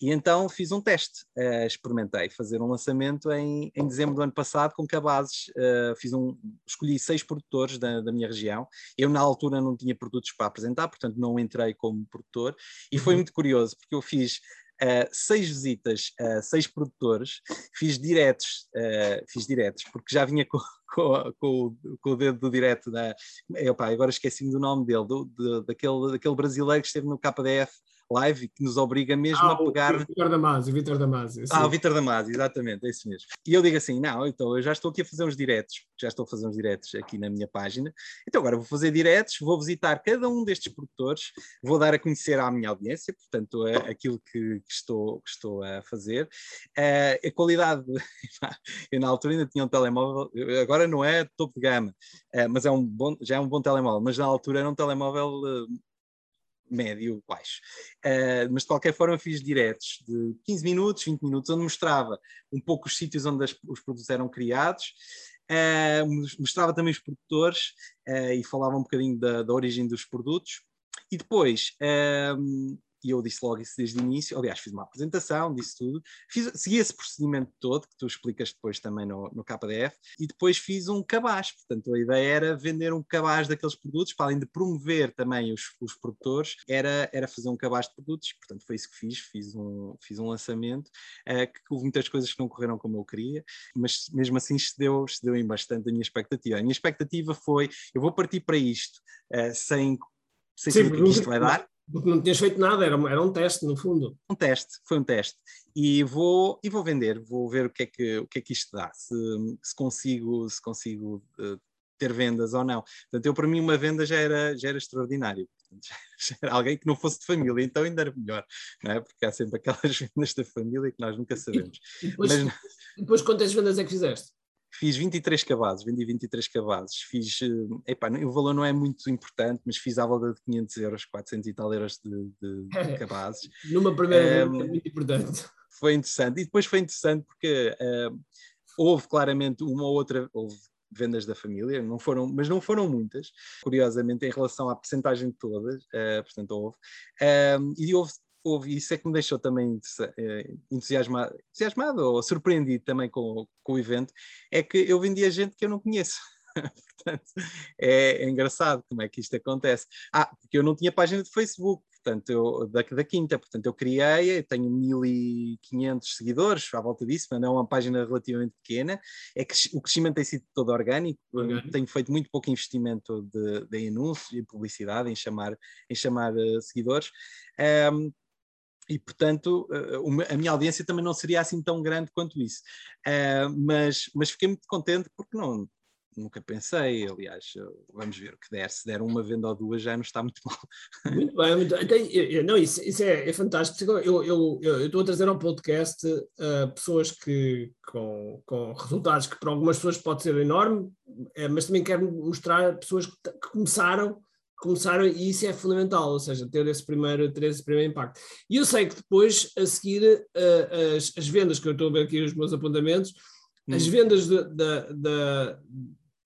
E 0.00 0.10
então 0.10 0.48
fiz 0.48 0.72
um 0.72 0.80
teste, 0.80 1.24
uh, 1.38 1.66
experimentei 1.66 2.28
fazer 2.28 2.60
um 2.60 2.66
lançamento 2.66 3.30
em, 3.32 3.72
em 3.74 3.86
dezembro 3.86 4.14
do 4.14 4.22
ano 4.22 4.32
passado 4.32 4.74
com 4.74 4.86
cabazes. 4.86 5.48
Uh, 5.56 5.96
fiz 5.96 6.12
um, 6.12 6.36
escolhi 6.66 6.98
seis 6.98 7.22
produtores 7.22 7.78
da, 7.78 8.00
da, 8.00 8.12
minha 8.12 8.28
região. 8.28 8.66
Eu, 8.96 9.08
na 9.08 9.20
altura, 9.20 9.60
não 9.60 9.76
tinha 9.76 9.94
produtos 9.94 10.32
para 10.32 10.46
apresentar, 10.46 10.88
portanto, 10.88 11.16
não 11.16 11.38
entrei 11.38 11.72
como 11.72 12.06
produtor. 12.10 12.54
E 12.92 12.98
foi 12.98 13.14
uhum. 13.14 13.18
muito 13.18 13.32
curioso, 13.32 13.76
porque 13.78 13.94
eu 13.94 14.02
fiz 14.02 14.40
Uh, 14.76 15.08
seis 15.10 15.48
visitas 15.48 16.12
a 16.20 16.38
uh, 16.38 16.42
seis 16.42 16.66
produtores, 16.66 17.40
fiz 17.74 17.98
diretos, 17.98 18.68
uh, 18.76 19.24
fiz 19.26 19.46
diretos, 19.46 19.84
porque 19.90 20.14
já 20.14 20.22
vinha 20.26 20.44
com, 20.44 20.58
com, 20.94 21.32
com, 21.40 21.76
com 21.98 22.10
o 22.10 22.14
dedo 22.14 22.38
do 22.38 22.50
direto 22.50 22.90
da. 22.90 23.16
Opa, 23.70 23.86
agora 23.86 24.10
esqueci-me 24.10 24.52
do 24.52 24.58
nome 24.58 24.84
dele, 24.84 25.06
do, 25.06 25.24
do, 25.24 25.62
daquele, 25.62 26.12
daquele 26.12 26.34
brasileiro 26.34 26.82
que 26.82 26.88
esteve 26.88 27.06
no 27.06 27.18
KDF 27.18 27.72
live 28.10 28.48
que 28.48 28.62
nos 28.62 28.76
obriga 28.76 29.16
mesmo 29.16 29.44
ah, 29.44 29.52
a 29.52 29.56
pegar. 29.56 29.94
O 29.94 29.98
Vitor 29.98 30.28
Damasio, 30.28 30.74
Vitor 30.74 30.98
Damasio. 30.98 31.44
Ah, 31.50 31.66
o 31.66 31.70
Vitor 31.70 31.92
Damasio, 31.92 32.32
exatamente, 32.32 32.86
é 32.86 32.90
isso 32.90 33.08
mesmo. 33.08 33.26
E 33.46 33.52
eu 33.52 33.62
digo 33.62 33.76
assim: 33.76 34.00
não, 34.00 34.26
então 34.26 34.56
eu 34.56 34.62
já 34.62 34.72
estou 34.72 34.90
aqui 34.90 35.02
a 35.02 35.04
fazer 35.04 35.24
uns 35.24 35.36
diretos, 35.36 35.84
já 36.00 36.08
estou 36.08 36.24
a 36.24 36.26
fazer 36.26 36.46
uns 36.46 36.56
diretos 36.56 36.94
aqui 36.94 37.18
na 37.18 37.28
minha 37.28 37.48
página, 37.48 37.92
então 38.26 38.40
agora 38.40 38.56
vou 38.56 38.64
fazer 38.64 38.90
diretos, 38.90 39.36
vou 39.40 39.58
visitar 39.58 39.98
cada 40.02 40.28
um 40.28 40.44
destes 40.44 40.72
produtores, 40.72 41.32
vou 41.62 41.78
dar 41.78 41.94
a 41.94 41.98
conhecer 41.98 42.38
à 42.38 42.50
minha 42.50 42.68
audiência, 42.68 43.14
portanto, 43.14 43.66
é 43.66 43.76
aquilo 43.90 44.20
que, 44.20 44.60
que 44.60 44.72
estou, 44.72 45.20
que 45.20 45.30
estou 45.30 45.62
a 45.62 45.82
fazer. 45.82 46.28
Uh, 46.78 47.26
a 47.26 47.30
qualidade, 47.32 47.84
eu 48.92 49.00
na 49.00 49.08
altura 49.08 49.34
ainda 49.34 49.46
tinha 49.46 49.64
um 49.64 49.68
telemóvel, 49.68 50.30
agora 50.60 50.86
não 50.86 51.04
é 51.04 51.28
topo 51.36 51.54
de 51.56 51.60
gama, 51.60 51.94
uh, 52.34 52.48
mas 52.48 52.64
é 52.64 52.70
um 52.70 52.84
bom, 52.84 53.16
já 53.20 53.36
é 53.36 53.40
um 53.40 53.48
bom 53.48 53.60
telemóvel, 53.60 54.00
mas 54.00 54.18
na 54.18 54.24
altura 54.24 54.60
era 54.60 54.68
um 54.68 54.74
telemóvel 54.74 55.28
uh, 55.40 55.66
médio 56.70 57.22
baixo. 57.26 57.60
Uh, 58.04 58.52
mas 58.52 58.62
de 58.62 58.68
qualquer 58.68 58.92
forma 58.92 59.18
fiz 59.18 59.42
diretos 59.42 60.02
de 60.06 60.34
15 60.44 60.64
minutos, 60.64 61.04
20 61.04 61.22
minutos, 61.22 61.50
onde 61.50 61.62
mostrava 61.62 62.18
um 62.52 62.60
pouco 62.60 62.88
os 62.88 62.96
sítios 62.96 63.26
onde 63.26 63.44
as, 63.44 63.56
os 63.66 63.80
produtos 63.80 64.08
eram 64.10 64.28
criados, 64.28 64.94
uh, 65.50 66.40
mostrava 66.40 66.74
também 66.74 66.92
os 66.92 66.98
produtores 66.98 67.72
uh, 68.08 68.32
e 68.32 68.44
falava 68.44 68.76
um 68.76 68.82
bocadinho 68.82 69.18
da, 69.18 69.42
da, 69.42 69.52
origem 69.52 69.86
dos 69.86 70.04
produtos. 70.04 70.62
E 71.10 71.16
depois 71.16 71.76
e 73.06 73.10
eu 73.10 73.22
disse 73.22 73.38
logo 73.40 73.62
isso 73.62 73.74
desde 73.76 73.98
o 73.98 74.02
início. 74.02 74.36
Aliás, 74.36 74.58
fiz 74.58 74.72
uma 74.72 74.82
apresentação, 74.82 75.54
disse 75.54 75.78
tudo. 75.78 76.02
Fiz, 76.28 76.50
segui 76.56 76.78
esse 76.78 76.92
procedimento 76.92 77.52
todo, 77.60 77.86
que 77.86 77.96
tu 77.96 78.04
explicas 78.06 78.52
depois 78.52 78.80
também 78.80 79.06
no, 79.06 79.30
no 79.32 79.44
KDF, 79.44 79.96
e 80.18 80.26
depois 80.26 80.58
fiz 80.58 80.88
um 80.88 81.04
cabaz. 81.04 81.52
Portanto, 81.52 81.94
a 81.94 82.00
ideia 82.00 82.26
era 82.26 82.56
vender 82.56 82.92
um 82.92 83.02
cabaz 83.04 83.46
daqueles 83.46 83.76
produtos, 83.76 84.12
para 84.12 84.26
além 84.26 84.40
de 84.40 84.46
promover 84.46 85.14
também 85.14 85.52
os, 85.52 85.62
os 85.80 85.94
produtores, 85.94 86.56
era, 86.68 87.08
era 87.12 87.28
fazer 87.28 87.48
um 87.48 87.56
cabaz 87.56 87.86
de 87.86 87.94
produtos. 87.94 88.32
Portanto, 88.32 88.64
foi 88.66 88.74
isso 88.74 88.90
que 88.90 88.96
fiz. 88.96 89.18
Fiz 89.18 89.54
um, 89.54 89.94
fiz 90.02 90.18
um 90.18 90.26
lançamento, 90.26 90.88
uh, 91.28 91.46
que 91.46 91.60
houve 91.70 91.84
muitas 91.84 92.08
coisas 92.08 92.32
que 92.32 92.40
não 92.40 92.48
correram 92.48 92.76
como 92.76 92.98
eu 92.98 93.04
queria, 93.04 93.44
mas 93.76 94.08
mesmo 94.12 94.36
assim 94.36 94.56
excedeu, 94.56 95.04
excedeu 95.04 95.36
em 95.36 95.46
bastante 95.46 95.88
a 95.88 95.92
minha 95.92 96.02
expectativa. 96.02 96.58
A 96.58 96.62
minha 96.62 96.72
expectativa 96.72 97.34
foi: 97.34 97.70
eu 97.94 98.00
vou 98.00 98.10
partir 98.10 98.40
para 98.40 98.56
isto 98.56 98.98
uh, 99.32 99.54
sem, 99.54 99.96
sem 100.56 100.72
Sim, 100.72 100.84
saber 100.84 101.00
o 101.00 101.04
que 101.04 101.10
isto 101.10 101.24
vai 101.24 101.38
dar 101.38 101.68
porque 101.90 102.08
não 102.08 102.20
tinhas 102.20 102.38
feito 102.38 102.58
nada, 102.58 102.84
era, 102.84 102.96
era 103.08 103.22
um 103.22 103.32
teste, 103.32 103.64
no 103.64 103.76
fundo. 103.76 104.16
Um 104.30 104.34
teste, 104.34 104.78
foi 104.84 104.98
um 104.98 105.04
teste. 105.04 105.38
E 105.74 106.02
vou, 106.02 106.58
e 106.62 106.68
vou 106.68 106.82
vender, 106.82 107.20
vou 107.20 107.48
ver 107.48 107.66
o 107.66 107.70
que 107.70 107.84
é 107.84 107.86
que, 107.86 108.18
o 108.18 108.26
que, 108.26 108.38
é 108.38 108.42
que 108.42 108.52
isto 108.52 108.76
dá, 108.76 108.90
se, 108.92 109.14
se 109.62 109.74
consigo, 109.74 110.48
se 110.48 110.60
consigo 110.60 111.22
uh, 111.38 111.60
ter 111.98 112.12
vendas 112.12 112.54
ou 112.54 112.64
não. 112.64 112.82
Portanto, 113.10 113.26
eu 113.26 113.34
para 113.34 113.46
mim 113.46 113.60
uma 113.60 113.76
venda 113.76 114.04
já 114.04 114.16
era, 114.16 114.56
já 114.56 114.68
era 114.68 114.78
extraordinário. 114.78 115.48
Portanto, 115.58 115.86
já 116.28 116.36
era 116.42 116.54
alguém 116.54 116.76
que 116.76 116.86
não 116.86 116.96
fosse 116.96 117.20
de 117.20 117.26
família, 117.26 117.64
então 117.64 117.84
ainda 117.84 118.02
era 118.02 118.14
melhor, 118.16 118.44
não 118.82 118.92
é? 118.92 119.00
Porque 119.00 119.24
há 119.24 119.32
sempre 119.32 119.58
aquelas 119.58 119.98
vendas 119.98 120.34
da 120.34 120.44
família 120.44 120.90
que 120.90 121.00
nós 121.00 121.16
nunca 121.16 121.36
sabemos. 121.36 121.78
E 122.02 122.08
depois, 122.08 122.44
Mas... 122.44 122.54
depois 122.96 123.22
quantas 123.22 123.52
vendas 123.52 123.78
é 123.78 123.84
que 123.84 123.90
fizeste? 123.90 124.32
Fiz 124.70 124.96
23 124.96 125.42
cabazes, 125.44 125.84
vendi 125.84 126.04
23 126.04 126.48
cabazes. 126.48 126.96
Fiz, 127.08 127.40
eh, 127.42 127.92
epá, 127.92 128.10
o 128.10 128.32
valor 128.32 128.52
não 128.52 128.64
é 128.64 128.72
muito 128.72 129.08
importante, 129.08 129.62
mas 129.64 129.76
fiz 129.76 129.98
à 129.98 130.06
volta 130.06 130.32
de 130.34 130.40
500 130.42 130.76
euros, 130.78 131.04
400 131.06 131.48
e 131.48 131.54
tal 131.54 131.72
euros 131.72 131.98
de, 132.04 132.30
de, 132.40 132.68
de 132.68 132.68
cabazes. 132.98 133.48
Numa 133.70 133.94
primeira 133.94 134.48
um, 134.48 134.60
é 134.62 134.64
muito 134.66 134.88
importante. 134.88 135.44
Foi 135.78 135.94
interessante. 135.94 136.40
E 136.40 136.44
depois 136.44 136.66
foi 136.66 136.80
interessante 136.80 137.24
porque 137.24 137.76
uh, 137.80 138.18
houve 138.78 139.08
claramente 139.08 139.62
uma 139.62 139.84
ou 139.84 139.94
outra, 139.94 140.28
houve 140.32 140.56
vendas 140.90 141.26
da 141.26 141.34
família, 141.34 141.82
não 141.82 141.98
foram, 141.98 142.26
mas 142.26 142.48
não 142.48 142.60
foram 142.60 142.88
muitas, 142.88 143.30
curiosamente, 143.62 144.24
em 144.26 144.30
relação 144.30 144.68
à 144.68 144.76
percentagem 144.76 145.30
de 145.30 145.36
todas, 145.36 145.82
uh, 145.84 146.22
portanto 146.22 146.50
houve. 146.52 146.76
Um, 147.60 147.74
e 147.76 147.94
houve 147.94 148.12
houve, 148.46 148.76
isso 148.76 148.94
é 148.94 148.98
que 148.98 149.06
me 149.06 149.12
deixou 149.12 149.38
também 149.38 149.80
eh, 150.18 150.54
entusiasmado, 150.70 151.36
entusiasmado 151.50 152.00
ou 152.02 152.22
surpreendido 152.22 152.84
também 152.84 153.10
com, 153.10 153.46
com 153.62 153.72
o 153.72 153.78
evento, 153.78 154.12
é 154.52 154.62
que 154.62 154.78
eu 154.78 155.00
vendia 155.00 155.30
gente 155.30 155.56
que 155.56 155.64
eu 155.64 155.68
não 155.68 155.80
conheço. 155.80 156.18
portanto, 156.96 157.24
é, 157.78 158.22
é, 158.22 158.28
engraçado 158.28 158.82
como 158.88 159.02
é 159.02 159.08
que 159.08 159.20
isto 159.20 159.34
acontece. 159.36 159.86
Ah, 160.12 160.26
porque 160.40 160.58
eu 160.58 160.62
não 160.62 160.74
tinha 160.74 160.92
página 160.92 161.22
de 161.22 161.30
Facebook, 161.30 161.82
portanto, 162.02 162.30
eu, 162.30 162.68
da, 162.68 162.82
da 162.82 163.04
Quinta, 163.04 163.38
portanto, 163.38 163.66
eu 163.66 163.74
criei, 163.74 164.42
tenho 164.44 164.70
1500 164.70 166.16
seguidores 166.16 166.72
à 166.72 166.80
volta 166.80 167.04
disso, 167.04 167.26
mas 167.30 167.42
é 167.42 167.48
uma 167.48 167.66
página 167.66 168.04
relativamente 168.04 168.54
pequena. 168.62 169.00
É 169.34 169.44
que 169.44 169.54
o 169.74 169.80
crescimento 169.80 170.14
tem 170.14 170.24
sido 170.24 170.44
todo 170.54 170.70
orgânico, 170.70 171.20
uhum. 171.34 171.68
tenho 171.70 171.86
feito 171.86 172.12
muito 172.12 172.30
pouco 172.30 172.50
investimento 172.50 173.22
de, 173.22 173.66
de 173.66 173.88
anúncios 173.88 174.32
e 174.32 174.42
publicidade 174.42 175.10
em 175.10 175.16
chamar, 175.16 175.56
em 175.90 175.94
chamar 175.94 176.32
uh, 176.32 176.62
seguidores. 176.62 177.10
Um, 177.92 178.12
e 178.88 178.98
portanto 178.98 179.68
eh, 179.72 180.32
a 180.32 180.36
minha 180.36 180.50
audiência 180.50 180.84
também 180.84 181.04
não 181.04 181.14
seria 181.14 181.40
assim 181.40 181.62
tão 181.62 181.82
grande 181.82 182.10
quanto 182.12 182.40
isso. 182.40 182.60
Uh, 183.06 183.48
mas, 183.56 184.10
mas 184.14 184.30
fiquei 184.30 184.48
muito 184.48 184.66
contente 184.68 185.08
porque 185.16 185.36
não, 185.36 185.68
nunca 186.16 186.40
pensei, 186.40 187.06
aliás, 187.06 187.52
vamos 187.92 188.16
ver 188.16 188.34
o 188.34 188.38
que 188.38 188.50
der, 188.50 188.70
se 188.70 188.86
der 188.86 189.02
uma 189.02 189.22
venda 189.22 189.48
ou 189.48 189.54
duas 189.54 189.82
já 189.82 189.94
não 189.96 190.02
está 190.02 190.22
muito 190.22 190.40
mal. 190.44 190.58
Muito 191.12 191.36
bem, 191.36 191.56
muito, 191.56 191.74
não, 192.44 192.56
isso, 192.56 192.82
isso 192.82 193.02
é, 193.02 193.28
é, 193.28 193.32
fantástico. 193.32 193.92
Eu, 193.92 194.24
eu, 194.24 194.58
eu, 194.62 194.86
estou 194.86 195.02
a 195.02 195.04
trazer 195.04 195.28
ao 195.28 195.38
podcast 195.38 196.06
uh, 196.06 196.72
pessoas 196.74 197.12
que 197.12 197.72
com, 197.86 198.42
com 198.46 198.72
resultados 198.72 199.26
que 199.26 199.38
para 199.38 199.50
algumas 199.50 199.76
pessoas 199.76 199.98
pode 199.98 200.22
ser 200.22 200.36
enorme, 200.36 200.90
mas 201.50 201.66
também 201.66 201.84
quero 201.84 202.10
mostrar 202.10 202.78
pessoas 202.78 203.06
que, 203.06 203.14
que 203.14 203.50
começaram 203.52 204.20
começaram, 204.56 205.06
e 205.06 205.30
isso 205.30 205.46
é 205.46 205.52
fundamental, 205.52 206.10
ou 206.10 206.18
seja, 206.18 206.48
ter 206.48 206.66
esse 206.66 206.84
primeiro, 206.84 207.30
ter 207.32 207.44
esse 207.44 207.64
primeiro 207.64 207.90
impacto. 207.90 208.20
E 208.48 208.56
eu 208.56 208.64
sei 208.64 208.86
que 208.86 208.96
depois, 208.96 209.52
a 209.56 209.66
seguir, 209.66 210.02
uh, 210.02 210.96
as, 210.96 211.12
as 211.16 211.28
vendas, 211.28 211.58
que 211.58 211.68
eu 211.68 211.72
estou 211.72 211.88
a 211.88 211.92
ver 211.92 212.04
aqui 212.04 212.22
os 212.22 212.34
meus 212.34 212.52
apontamentos, 212.52 213.12
hum. 213.68 213.74
as 213.74 213.86
vendas 213.86 214.26
de, 214.26 214.42
de, 214.44 214.94
de, 214.94 215.56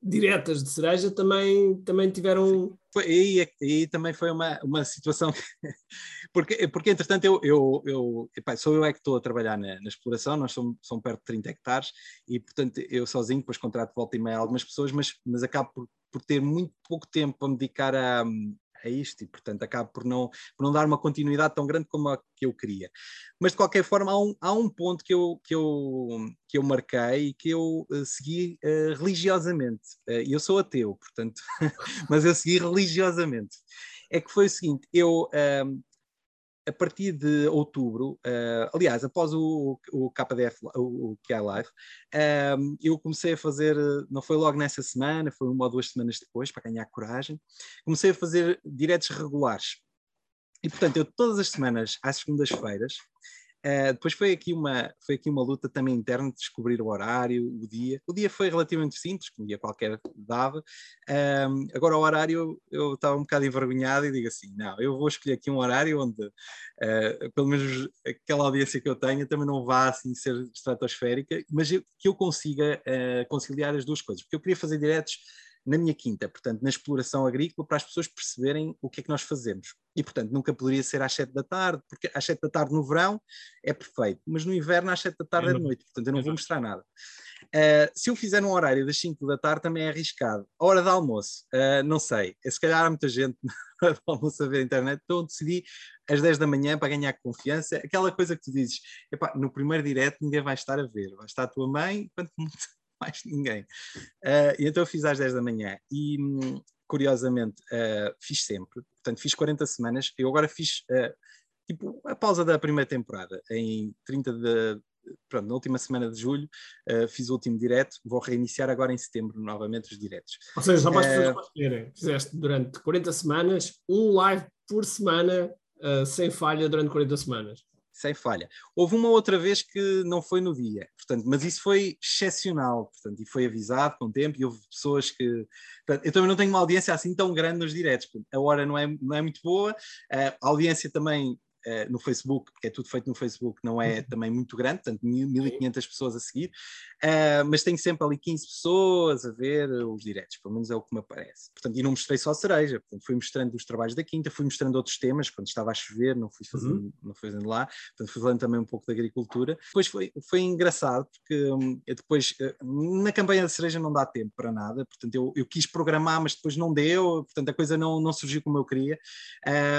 diretas 0.02 0.62
de 0.62 0.70
cereja 0.70 1.10
também, 1.10 1.82
também 1.82 2.10
tiveram. 2.10 2.78
Foi, 2.92 3.04
e, 3.08 3.48
e 3.60 3.86
também 3.86 4.12
foi 4.12 4.30
uma, 4.30 4.58
uma 4.62 4.84
situação. 4.84 5.32
porque, 6.32 6.66
porque, 6.68 6.90
entretanto, 6.90 7.24
eu, 7.24 7.40
eu, 7.42 7.82
eu 7.84 8.30
epá, 8.36 8.56
sou 8.56 8.74
eu 8.74 8.84
é 8.84 8.92
que 8.92 8.98
estou 8.98 9.16
a 9.16 9.20
trabalhar 9.20 9.58
na, 9.58 9.80
na, 9.80 9.88
exploração, 9.88 10.36
nós 10.36 10.52
somos, 10.52 10.76
somos 10.82 11.02
perto 11.02 11.18
de 11.18 11.24
30 11.26 11.50
hectares, 11.50 11.92
e 12.26 12.40
portanto 12.40 12.78
eu 12.88 13.06
sozinho, 13.06 13.40
depois 13.40 13.58
contrato 13.58 13.92
volta 13.94 14.16
e 14.16 14.20
meia 14.20 14.38
algumas 14.38 14.64
pessoas, 14.64 14.90
mas, 14.90 15.14
mas 15.24 15.42
acabo 15.42 15.70
por 15.72 15.88
por 16.10 16.22
ter 16.22 16.40
muito 16.40 16.72
pouco 16.88 17.06
tempo 17.06 17.38
para 17.38 17.48
me 17.48 17.56
dedicar 17.56 17.94
a, 17.94 18.24
a 18.84 18.88
isto 18.88 19.22
e, 19.22 19.26
portanto, 19.26 19.62
acabo 19.62 19.90
por 19.92 20.04
não, 20.04 20.28
por 20.56 20.64
não 20.64 20.72
dar 20.72 20.86
uma 20.86 20.98
continuidade 20.98 21.54
tão 21.54 21.66
grande 21.66 21.86
como 21.88 22.08
a 22.08 22.18
que 22.36 22.46
eu 22.46 22.54
queria. 22.54 22.90
Mas, 23.38 23.52
de 23.52 23.56
qualquer 23.56 23.84
forma, 23.84 24.12
há 24.12 24.18
um, 24.18 24.34
há 24.40 24.52
um 24.52 24.68
ponto 24.68 25.04
que 25.04 25.12
eu, 25.12 25.40
que, 25.44 25.54
eu, 25.54 26.30
que 26.48 26.58
eu 26.58 26.62
marquei 26.62 27.28
e 27.28 27.34
que 27.34 27.50
eu 27.50 27.86
uh, 27.90 28.04
segui 28.04 28.58
uh, 28.64 28.94
religiosamente. 28.98 29.82
Uh, 30.08 30.24
eu 30.28 30.40
sou 30.40 30.58
ateu, 30.58 30.96
portanto, 30.96 31.40
mas 32.08 32.24
eu 32.24 32.34
segui 32.34 32.58
religiosamente. 32.58 33.56
É 34.10 34.20
que 34.20 34.30
foi 34.30 34.46
o 34.46 34.50
seguinte: 34.50 34.88
eu 34.92 35.28
a 36.66 36.72
partir 36.72 37.12
de 37.12 37.46
outubro, 37.48 38.18
uh, 38.26 38.70
aliás, 38.74 39.02
após 39.04 39.32
o, 39.32 39.78
o 39.92 40.10
KDF, 40.10 40.58
o, 40.76 41.12
o 41.12 41.18
QI 41.26 41.40
Live, 41.40 41.68
uh, 41.68 42.76
eu 42.80 42.98
comecei 42.98 43.32
a 43.32 43.36
fazer, 43.36 43.76
não 44.10 44.22
foi 44.22 44.36
logo 44.36 44.58
nessa 44.58 44.82
semana, 44.82 45.32
foi 45.32 45.48
uma 45.48 45.64
ou 45.64 45.70
duas 45.70 45.90
semanas 45.90 46.18
depois, 46.20 46.50
para 46.50 46.64
ganhar 46.64 46.86
coragem, 46.86 47.40
comecei 47.84 48.10
a 48.10 48.14
fazer 48.14 48.60
diretos 48.64 49.08
regulares. 49.08 49.80
E, 50.62 50.68
portanto, 50.68 50.98
eu 50.98 51.04
todas 51.04 51.38
as 51.38 51.48
semanas, 51.48 51.98
às 52.02 52.16
segundas-feiras, 52.16 52.96
Uh, 53.64 53.92
depois 53.92 54.14
foi 54.14 54.32
aqui, 54.32 54.52
uma, 54.52 54.92
foi 55.04 55.16
aqui 55.16 55.28
uma 55.28 55.42
luta 55.42 55.68
também 55.68 55.94
interna 55.94 56.30
de 56.30 56.36
descobrir 56.36 56.80
o 56.80 56.86
horário, 56.86 57.46
o 57.46 57.68
dia. 57.68 58.00
O 58.06 58.12
dia 58.12 58.30
foi 58.30 58.48
relativamente 58.48 58.98
simples, 58.98 59.28
que 59.28 59.42
um 59.42 59.44
dia 59.44 59.58
qualquer 59.58 60.00
dava. 60.16 60.62
Um, 61.08 61.66
agora 61.74 61.96
o 61.96 62.00
horário 62.00 62.60
eu 62.70 62.94
estava 62.94 63.16
um 63.16 63.20
bocado 63.20 63.44
envergonhado 63.44 64.06
e 64.06 64.12
digo 64.12 64.28
assim, 64.28 64.54
não, 64.56 64.80
eu 64.80 64.96
vou 64.96 65.08
escolher 65.08 65.34
aqui 65.34 65.50
um 65.50 65.58
horário 65.58 66.00
onde 66.00 66.24
uh, 66.24 67.32
pelo 67.34 67.48
menos 67.48 67.88
aquela 68.06 68.44
audiência 68.44 68.80
que 68.80 68.88
eu 68.88 68.96
tenho 68.96 69.26
também 69.26 69.46
não 69.46 69.64
vá 69.64 69.88
assim 69.88 70.14
ser 70.14 70.34
estratosférica, 70.54 71.42
mas 71.50 71.70
eu, 71.70 71.82
que 71.98 72.08
eu 72.08 72.14
consiga 72.14 72.80
uh, 72.86 73.28
conciliar 73.28 73.74
as 73.74 73.84
duas 73.84 74.00
coisas, 74.00 74.22
porque 74.22 74.36
eu 74.36 74.40
queria 74.40 74.56
fazer 74.56 74.78
diretos 74.78 75.18
na 75.64 75.78
minha 75.78 75.94
quinta, 75.94 76.28
portanto, 76.28 76.62
na 76.62 76.70
exploração 76.70 77.26
agrícola, 77.26 77.66
para 77.66 77.76
as 77.76 77.84
pessoas 77.84 78.08
perceberem 78.08 78.76
o 78.80 78.88
que 78.88 79.00
é 79.00 79.02
que 79.02 79.08
nós 79.08 79.22
fazemos. 79.22 79.74
E, 79.94 80.02
portanto, 80.02 80.30
nunca 80.30 80.54
poderia 80.54 80.82
ser 80.82 81.02
às 81.02 81.12
sete 81.12 81.32
da 81.32 81.42
tarde, 81.42 81.82
porque 81.88 82.10
às 82.14 82.24
sete 82.24 82.40
da 82.40 82.48
tarde 82.48 82.72
no 82.72 82.82
verão 82.82 83.20
é 83.64 83.72
perfeito, 83.72 84.20
mas 84.26 84.44
no 84.44 84.54
inverno 84.54 84.90
às 84.90 85.00
sete 85.00 85.16
da 85.18 85.24
tarde 85.24 85.50
é, 85.50 85.52
de 85.52 85.60
noite, 85.60 85.84
portanto, 85.84 86.06
eu 86.06 86.12
não 86.12 86.22
vou 86.22 86.32
mostrar 86.32 86.60
nada. 86.60 86.84
Uh, 87.46 87.90
se 87.94 88.10
eu 88.10 88.16
fizer 88.16 88.42
um 88.44 88.50
horário 88.50 88.84
das 88.84 88.98
5 88.98 89.26
da 89.26 89.36
tarde 89.38 89.62
também 89.62 89.84
é 89.84 89.88
arriscado. 89.88 90.46
A 90.58 90.64
hora 90.64 90.82
de 90.82 90.88
almoço, 90.88 91.44
uh, 91.54 91.82
não 91.84 91.98
sei. 91.98 92.36
Se 92.44 92.60
calhar 92.60 92.84
há 92.84 92.88
muita 92.90 93.08
gente 93.08 93.36
na 93.82 93.88
hora 93.88 93.94
de 93.94 94.00
almoço 94.06 94.44
a 94.44 94.46
ver 94.46 94.58
a 94.58 94.62
internet, 94.62 95.00
então 95.02 95.24
decidi 95.24 95.64
às 96.08 96.20
10 96.20 96.38
da 96.38 96.46
manhã 96.46 96.78
para 96.78 96.88
ganhar 96.88 97.12
confiança. 97.22 97.78
Aquela 97.78 98.12
coisa 98.12 98.36
que 98.36 98.42
tu 98.42 98.52
dizes, 98.52 98.80
epá, 99.12 99.32
no 99.34 99.50
primeiro 99.50 99.82
direto 99.82 100.18
ninguém 100.20 100.42
vai 100.42 100.54
estar 100.54 100.78
a 100.78 100.86
ver, 100.86 101.14
vai 101.16 101.26
estar 101.26 101.44
a 101.44 101.48
tua 101.48 101.66
mãe, 101.66 102.10
quanto 102.14 102.30
muito 102.38 102.56
mais 103.10 103.22
ninguém. 103.24 103.62
Uh, 104.24 104.54
e 104.58 104.66
então 104.66 104.82
eu 104.82 104.86
fiz 104.86 105.04
às 105.04 105.18
10 105.18 105.34
da 105.34 105.42
manhã 105.42 105.78
e, 105.90 106.18
curiosamente, 106.86 107.62
uh, 107.72 108.14
fiz 108.20 108.44
sempre. 108.44 108.82
Portanto, 108.96 109.20
fiz 109.20 109.34
40 109.34 109.66
semanas. 109.66 110.12
Eu 110.18 110.28
agora 110.28 110.48
fiz, 110.48 110.84
uh, 110.90 111.14
tipo, 111.66 112.00
a 112.04 112.14
pausa 112.14 112.44
da 112.44 112.58
primeira 112.58 112.88
temporada. 112.88 113.40
Em 113.50 113.94
30 114.04 114.32
de... 114.34 114.80
Pronto, 115.28 115.48
na 115.48 115.54
última 115.54 115.78
semana 115.78 116.10
de 116.10 116.20
julho 116.20 116.46
fiz 117.08 117.30
o 117.30 117.32
último 117.32 117.58
direto. 117.58 117.96
Vou 118.04 118.20
reiniciar 118.20 118.68
agora 118.68 118.92
em 118.92 118.98
setembro 118.98 119.40
novamente 119.40 119.90
os 119.90 119.98
diretos. 119.98 120.38
Ou 120.54 120.62
seja, 120.62 120.82
só 120.82 120.90
as 120.90 121.06
pessoas 121.06 121.34
perceberem, 121.34 121.92
fizeste 121.96 122.36
durante 122.36 122.78
40 122.80 123.10
semanas 123.10 123.80
um 123.88 124.12
live 124.12 124.44
por 124.68 124.84
semana 124.84 125.52
sem 126.06 126.30
falha 126.30 126.68
durante 126.68 126.90
40 126.90 127.16
semanas 127.16 127.64
sem 128.00 128.14
falha. 128.14 128.48
Houve 128.74 128.96
uma 128.96 129.08
outra 129.08 129.38
vez 129.38 129.62
que 129.62 130.02
não 130.04 130.22
foi 130.22 130.40
no 130.40 130.54
dia, 130.54 130.88
portanto, 130.96 131.24
mas 131.26 131.44
isso 131.44 131.62
foi 131.62 131.98
excepcional, 132.02 132.86
portanto, 132.86 133.20
e 133.20 133.26
foi 133.26 133.46
avisado 133.46 133.96
com 133.98 134.10
tempo, 134.10 134.40
e 134.40 134.44
houve 134.44 134.60
pessoas 134.68 135.10
que. 135.10 135.46
Portanto, 135.86 136.06
eu 136.06 136.12
também 136.12 136.28
não 136.28 136.36
tenho 136.36 136.50
uma 136.50 136.58
audiência 136.58 136.94
assim 136.94 137.14
tão 137.14 137.32
grande 137.32 137.58
nos 137.58 137.72
diretos, 137.72 138.08
a 138.32 138.40
hora 138.40 138.64
não 138.64 138.76
é, 138.76 138.86
não 139.00 139.16
é 139.16 139.22
muito 139.22 139.40
boa, 139.42 139.74
a 140.12 140.48
audiência 140.48 140.90
também 140.90 141.38
uh, 141.66 141.90
no 141.90 141.98
Facebook, 141.98 142.52
porque 142.52 142.66
é 142.66 142.70
tudo 142.70 142.88
feito 142.88 143.06
no 143.08 143.14
Facebook, 143.14 143.60
não 143.64 143.80
é 143.80 143.98
uhum. 143.98 144.04
também 144.04 144.30
muito 144.30 144.56
grande, 144.56 144.82
portanto 144.82 145.00
1500 145.02 145.86
pessoas 145.86 146.16
a 146.16 146.20
seguir, 146.20 146.50
uh, 147.04 147.44
mas 147.46 147.62
tenho 147.62 147.78
sempre 147.78 148.06
ali 148.06 148.18
15 148.18 148.46
pessoas 148.46 149.24
a 149.24 149.32
ver 149.32 149.70
os 149.70 150.02
diretos, 150.02 150.38
pelo 150.38 150.54
menos 150.54 150.70
é 150.70 150.74
o 150.74 150.82
que 150.82 150.94
me 150.94 151.00
aparece. 151.00 151.50
Portanto, 151.52 151.78
e 151.78 151.82
não 151.82 151.90
mostrei 151.90 152.18
só 152.18 152.30
a 152.30 152.34
cereja, 152.34 152.80
portanto, 152.80 153.04
fui 153.04 153.14
mostrando 153.14 153.54
os 153.54 153.64
trabalhos 153.64 153.94
da 153.94 154.02
quinta, 154.02 154.30
fui 154.30 154.44
mostrando 154.44 154.76
outros 154.76 154.98
temas, 154.98 155.30
quando 155.30 155.48
estava 155.48 155.70
a 155.70 155.74
chover, 155.74 156.16
não 156.16 156.30
fui 156.30 156.46
fazendo, 156.46 156.74
uhum. 156.74 156.92
não 157.02 157.14
fui 157.14 157.30
fazendo 157.30 157.48
lá, 157.48 157.66
portanto, 157.66 158.12
fui 158.12 158.22
falando 158.22 158.40
também 158.40 158.60
um 158.60 158.64
pouco 158.64 158.86
da 158.86 158.92
agricultura. 158.92 159.58
Depois 159.66 159.86
foi, 159.86 160.12
foi 160.28 160.40
engraçado, 160.40 161.06
porque 161.06 161.50
um, 161.50 161.80
depois, 161.86 162.34
uh, 162.40 163.02
na 163.02 163.12
campanha 163.12 163.42
da 163.42 163.48
cereja 163.48 163.78
não 163.78 163.92
dá 163.92 164.06
tempo 164.06 164.32
para 164.36 164.52
nada, 164.52 164.84
portanto, 164.86 165.14
eu, 165.14 165.32
eu 165.36 165.46
quis 165.46 165.66
programar, 165.66 166.20
mas 166.22 166.34
depois 166.34 166.56
não 166.56 166.72
deu, 166.72 167.24
portanto, 167.24 167.48
a 167.48 167.54
coisa 167.54 167.76
não, 167.76 168.00
não 168.00 168.12
surgiu 168.12 168.42
como 168.42 168.58
eu 168.58 168.64
queria, 168.64 168.98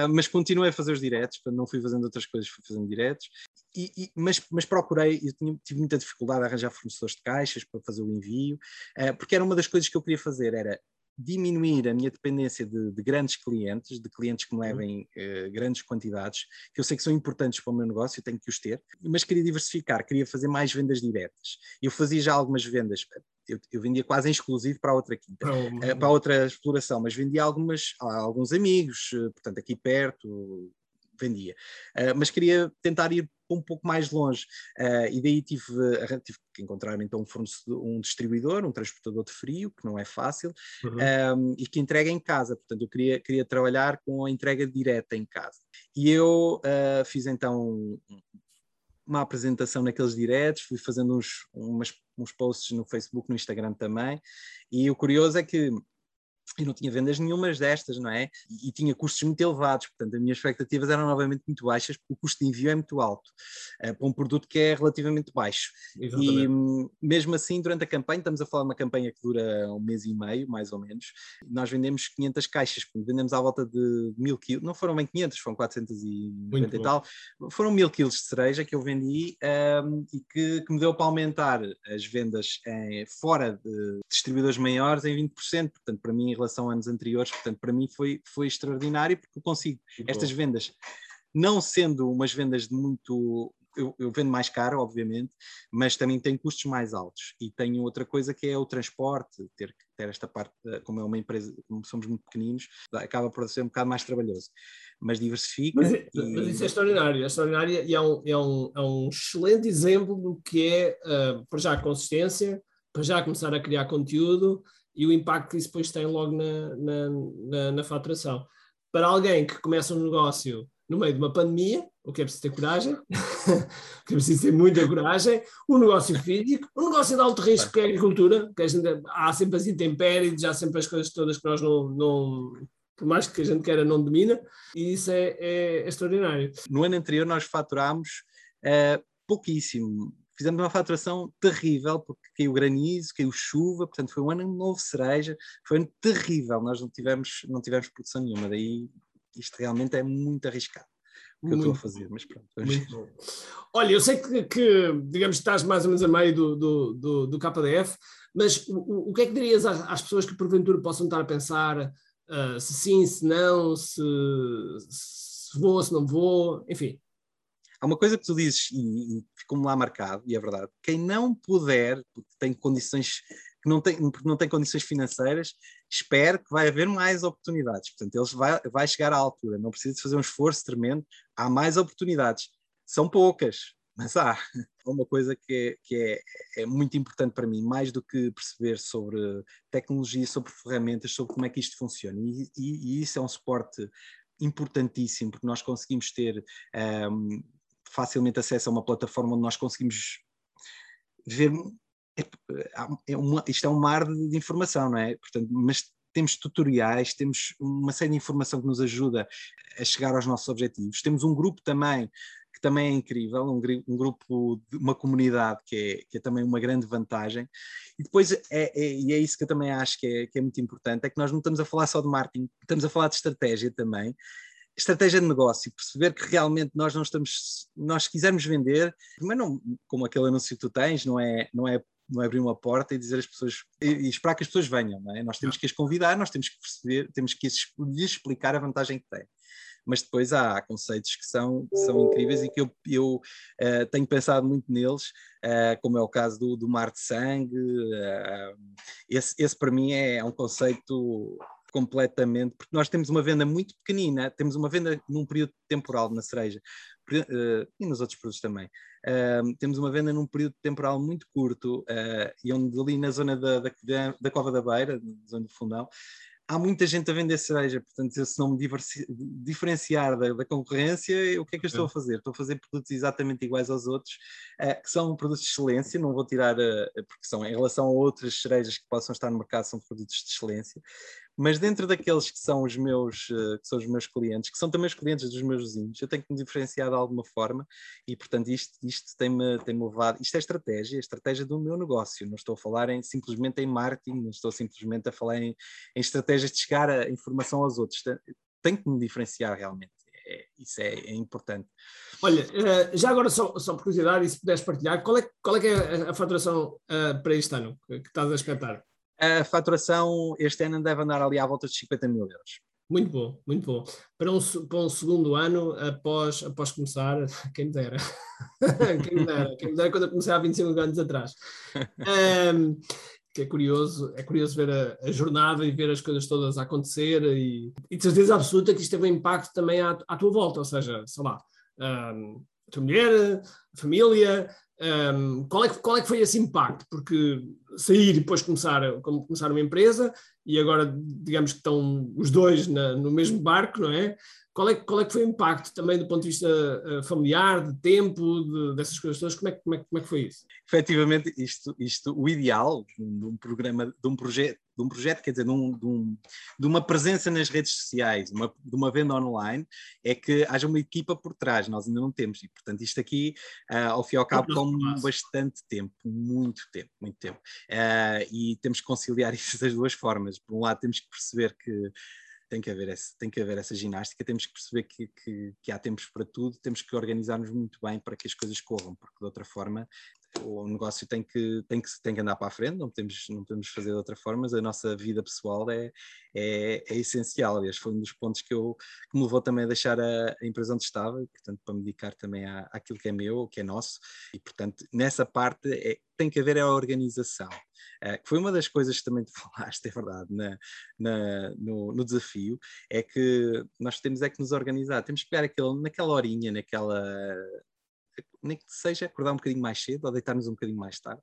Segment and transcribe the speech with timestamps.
[0.09, 3.29] mas continuei a fazer os diretos, portanto, não fui fazendo outras coisas, fui fazendo diretos,
[3.75, 7.63] e, e, mas, mas procurei, eu tinha, tive muita dificuldade a arranjar fornecedores de caixas
[7.63, 8.59] para fazer o envio,
[8.99, 10.79] uh, porque era uma das coisas que eu queria fazer, era
[11.17, 14.67] diminuir a minha dependência de, de, grandes clientes, de clientes que me uhum.
[14.67, 18.23] levem uh, grandes quantidades, que eu sei que são importantes para o meu negócio, eu
[18.23, 21.57] tenho que os ter, mas queria diversificar, queria fazer mais vendas diretas.
[21.81, 23.05] Eu fazia já algumas vendas,
[23.47, 27.13] eu, eu vendia quase em exclusivo para outra quinta, uh, para a outra exploração, mas
[27.13, 30.71] vendia algumas a alguns amigos, portanto aqui perto,
[31.21, 31.55] vendia.
[31.97, 34.45] Uh, mas queria tentar ir um pouco mais longe.
[34.79, 35.63] Uh, e daí tive,
[36.23, 37.43] tive, que encontrar então um,
[37.75, 41.37] um, distribuidor, um transportador de frio, que não é fácil, uhum.
[41.37, 42.55] um, e que entrega em casa.
[42.55, 45.59] Portanto, eu queria, queria trabalhar com a entrega direta em casa.
[45.95, 47.99] E eu uh, fiz então
[49.05, 54.21] uma apresentação naqueles diretos, fui fazendo uns, umas, uns posts no Facebook, no Instagram também,
[54.71, 55.69] e o curioso é que
[56.59, 58.29] e não tinha vendas nenhumas destas, não é?
[58.49, 62.13] E, e, tinha custos muito elevados, portanto, as minhas expectativas eram novamente muito baixas, porque
[62.13, 63.29] o custo de envio é muito alto
[63.83, 65.71] uh, para um produto que é relativamente baixo.
[65.99, 66.33] Exatamente.
[66.33, 69.67] E um, mesmo assim, durante a campanha, estamos a falar de uma campanha que dura
[69.73, 71.13] um mês e meio, mais ou menos,
[71.47, 75.55] nós vendemos 500 caixas, vendemos à volta de mil quilos, não foram bem 500, foram
[75.55, 77.03] 490 e tal,
[77.51, 79.37] foram mil quilos de cereja que eu vendi
[79.83, 85.05] um, e que, que, me deu para aumentar as vendas em, fora de distribuidores maiores
[85.05, 87.31] em 20%, portanto, para mim, relação a anos anteriores.
[87.31, 90.73] Portanto, para mim foi, foi extraordinário porque eu consigo estas vendas,
[91.33, 93.53] não sendo umas vendas de muito.
[93.77, 95.31] Eu, eu, vendo mais caro, obviamente,
[95.71, 97.35] mas também tem custos mais altos.
[97.39, 101.17] E tenho outra coisa que é o transporte, ter ter esta parte, como é uma
[101.17, 104.49] empresa, como somos muito pequeninos, acaba por ser um bocado mais trabalhoso.
[104.99, 105.79] Mas diversifica.
[105.81, 106.09] Mas, e...
[106.13, 110.15] mas isso é extraordinário, é extraordinário e é um, é um, é um excelente exemplo
[110.15, 114.63] do que é, uh, para já, a consistência, para já começar a criar conteúdo
[114.95, 117.09] e o impacto que isso depois tem logo na, na,
[117.49, 118.45] na, na faturação.
[118.91, 122.41] Para alguém que começa um negócio no meio de uma pandemia, o que é preciso
[122.41, 127.21] ter coragem, o que é preciso ter muita coragem, um negócio físico, um negócio de
[127.21, 130.79] alto risco que é a agricultura, que a gente, há sempre as intempéries, há sempre
[130.79, 132.53] as coisas todas que nós não, não
[132.97, 134.39] por mais que a gente queira, não domina,
[134.75, 136.51] e isso é, é, extraordinário.
[136.69, 138.23] No ano anterior nós faturámos
[138.63, 144.51] uh, pouquíssimo, fizemos uma faturação terrível, porque caiu granizo, caiu chuva, portanto foi um ano
[144.51, 148.89] novo cereja, foi um ano terrível, nós não tivemos, não tivemos produção nenhuma, daí
[149.37, 150.87] isto realmente é muito arriscado
[151.41, 152.47] o que muito, eu estou a fazer, mas pronto.
[153.73, 157.27] Olha, eu sei que, que, digamos, estás mais ou menos a meio do, do, do,
[157.27, 157.97] do KDF,
[158.33, 161.25] mas o, o que é que dirias às, às pessoas que porventura possam estar a
[161.25, 161.91] pensar
[162.29, 164.01] uh, se sim, se não, se,
[164.87, 166.99] se vou, se não vou, enfim?
[167.81, 170.71] Há uma coisa que tu dizes e, e ficou-me lá marcado, e é verdade.
[170.83, 173.21] Quem não puder, porque tem condições
[173.63, 175.55] que não tem, porque não tem condições financeiras,
[175.89, 177.89] espero que vai haver mais oportunidades.
[177.89, 181.49] Portanto, eles vai, vai chegar à altura, não precisa de fazer um esforço tremendo, há
[181.49, 182.49] mais oportunidades.
[182.85, 184.37] São poucas, mas há.
[184.85, 188.79] Uma coisa que, é, que é, é muito importante para mim, mais do que perceber
[188.79, 189.19] sobre
[189.69, 192.19] tecnologia, sobre ferramentas, sobre como é que isto funciona.
[192.19, 193.87] E, e, e isso é um suporte
[194.39, 196.43] importantíssimo, porque nós conseguimos ter
[197.11, 197.43] um,
[197.93, 200.19] facilmente acesso a uma plataforma onde nós conseguimos
[201.25, 201.51] ver.
[202.17, 202.23] É,
[203.07, 205.15] é uma, isto é um mar de, informação, não é?
[205.17, 209.27] Portanto, mas temos tutoriais, temos uma série de informação que nos ajuda
[209.79, 211.01] a chegar aos nossos objetivos.
[211.01, 212.09] Temos um grupo também
[212.53, 216.43] que também é incrível, um, um grupo de uma comunidade que é, que é, também
[216.43, 217.47] uma grande vantagem.
[217.97, 220.41] E depois, é, é, e é isso que eu também acho que é, que é
[220.41, 223.07] muito importante, é que nós não estamos a falar só de marketing, estamos a falar
[223.07, 224.13] de estratégia também,
[224.77, 230.05] estratégia de negócio, perceber que realmente nós não estamos, nós quisermos vender, mas não como
[230.05, 232.97] aquele anúncio que tu tens, não é, não é, não é abrir uma porta e
[232.97, 235.23] dizer às pessoas e, esperar que as pessoas venham, é?
[235.23, 238.99] Nós temos que as convidar, nós temos que perceber, temos que lhes explicar a vantagem
[238.99, 239.25] que tem.
[239.83, 244.05] Mas depois há conceitos que são, que são incríveis e que eu, eu uh, tenho
[244.05, 245.07] pensado muito neles,
[245.43, 247.57] uh, como é o caso do, do mar de sangue.
[247.57, 248.57] Uh,
[249.09, 251.39] esse, esse para mim é, é um conceito
[251.71, 256.21] completamente, porque nós temos uma venda muito pequenina, temos uma venda num período temporal na
[256.21, 256.61] cereja,
[257.11, 258.69] uh, e nos outros produtos também.
[259.57, 263.59] Temos uma venda num período temporal muito curto, uh, e onde ali na zona da,
[263.59, 265.87] da, da Cova da Beira, na zona do Fundão,
[266.51, 268.69] há muita gente a vender cereja, portanto, se não me
[269.41, 272.17] diferenciar da, da, concorrência, o que é que eu estou a fazer?
[272.17, 274.17] Estou a fazer produtos exatamente iguais aos outros,
[274.61, 277.91] uh, que são produtos de excelência, não vou tirar, uh, porque são em relação a
[277.91, 280.81] outras cerejas que possam estar no mercado, são produtos de excelência,
[281.37, 284.69] mas dentro daqueles que são os meus, uh, que são os meus clientes, que são
[284.69, 287.65] também os clientes dos meus vizinhos, eu tenho que me diferenciar de alguma forma
[288.07, 292.27] e, portanto, isto, isto tem-me tem levado, isto é estratégia, é estratégia do meu negócio,
[292.27, 295.55] não estou a falar em, simplesmente em marketing, não estou simplesmente a falar em,
[295.95, 298.03] em estratégias de chegar a informação aos outros,
[298.61, 299.91] tenho que me diferenciar realmente.
[300.27, 301.67] É, isso é, é, importante.
[302.21, 305.57] Olha, uh, já agora só, só por curiosidade, e se puderes partilhar, qual é, qual
[305.57, 308.83] é, é a, faturação uh, para este ano que estás a expectar?
[309.21, 312.59] A faturação este ano deve andar ali à volta de 50 mil euros.
[312.89, 313.85] Muito bom, muito bom.
[314.17, 317.17] Para um, para um segundo ano, após, após começar,
[317.55, 317.97] quem me dera.
[319.07, 321.33] quem me dera, quem me dera quando eu comecei há 25 anos atrás.
[322.53, 322.77] Um,
[323.33, 326.63] que é curioso, é curioso ver a, a, jornada e ver as coisas todas a
[326.63, 330.31] acontecer e, e de certeza absoluta que isto teve um impacto também à, à tua
[330.31, 331.41] volta, ou seja, sei lá,
[331.79, 334.49] um, a tua mulher, a família,
[334.81, 336.85] um, qual, é que, qual é que foi esse impacto?
[336.89, 337.43] Porque
[337.77, 340.11] sair e depois começar, começar uma empresa
[340.45, 344.17] e agora digamos que estão os dois na, no mesmo barco, não é?
[344.53, 347.65] Qual é, qual é que foi o impacto também do ponto de vista uh, familiar,
[347.65, 349.35] de tempo, de, dessas coisas todas?
[349.35, 350.45] Como é, como, é, como é que foi isso?
[350.67, 355.31] Efetivamente, isto, isto, o ideal de um programa, de um projeto, de um projeto, quer
[355.31, 356.17] dizer, de, um, de, um,
[356.59, 359.65] de uma presença nas redes sociais, uma, de uma venda online,
[360.03, 363.33] é que haja uma equipa por trás, nós ainda não temos, e portanto isto aqui,
[363.71, 368.57] uh, ao fim e ao cabo, toma bastante tempo, muito tempo, muito tempo, uh, e
[368.61, 371.91] temos que conciliar isso das duas formas, por um lado temos que perceber que
[372.49, 375.71] tem que haver, esse, tem que haver essa ginástica, temos que perceber que, que, que
[375.71, 379.19] há tempos para tudo, temos que organizar-nos muito bem para que as coisas corram, porque
[379.19, 379.87] de outra forma
[380.39, 383.43] o negócio tem que, tem que, tem que andar para a frente, não podemos, não
[383.43, 385.91] podemos fazer de outra forma, mas a nossa vida pessoal é,
[386.33, 387.57] é, é essencial.
[387.57, 388.75] Aliás, foi um dos pontos que, eu,
[389.11, 392.13] que me levou também a deixar a, a empresa onde estava, portanto, para me dedicar
[392.15, 393.99] também à, àquilo que é meu, que é nosso,
[394.33, 397.49] e portanto, nessa parte é, tem que haver a organização.
[398.03, 400.57] Uh, foi uma das coisas que também te falaste, é verdade, na,
[400.99, 405.43] na, no, no, desafio, é que nós temos é que nos organizar, temos que pegar
[405.43, 407.01] aquele, naquela horinha, naquela
[408.43, 411.21] nem que seja acordar um bocadinho mais cedo ou deitar-nos um bocadinho mais tarde,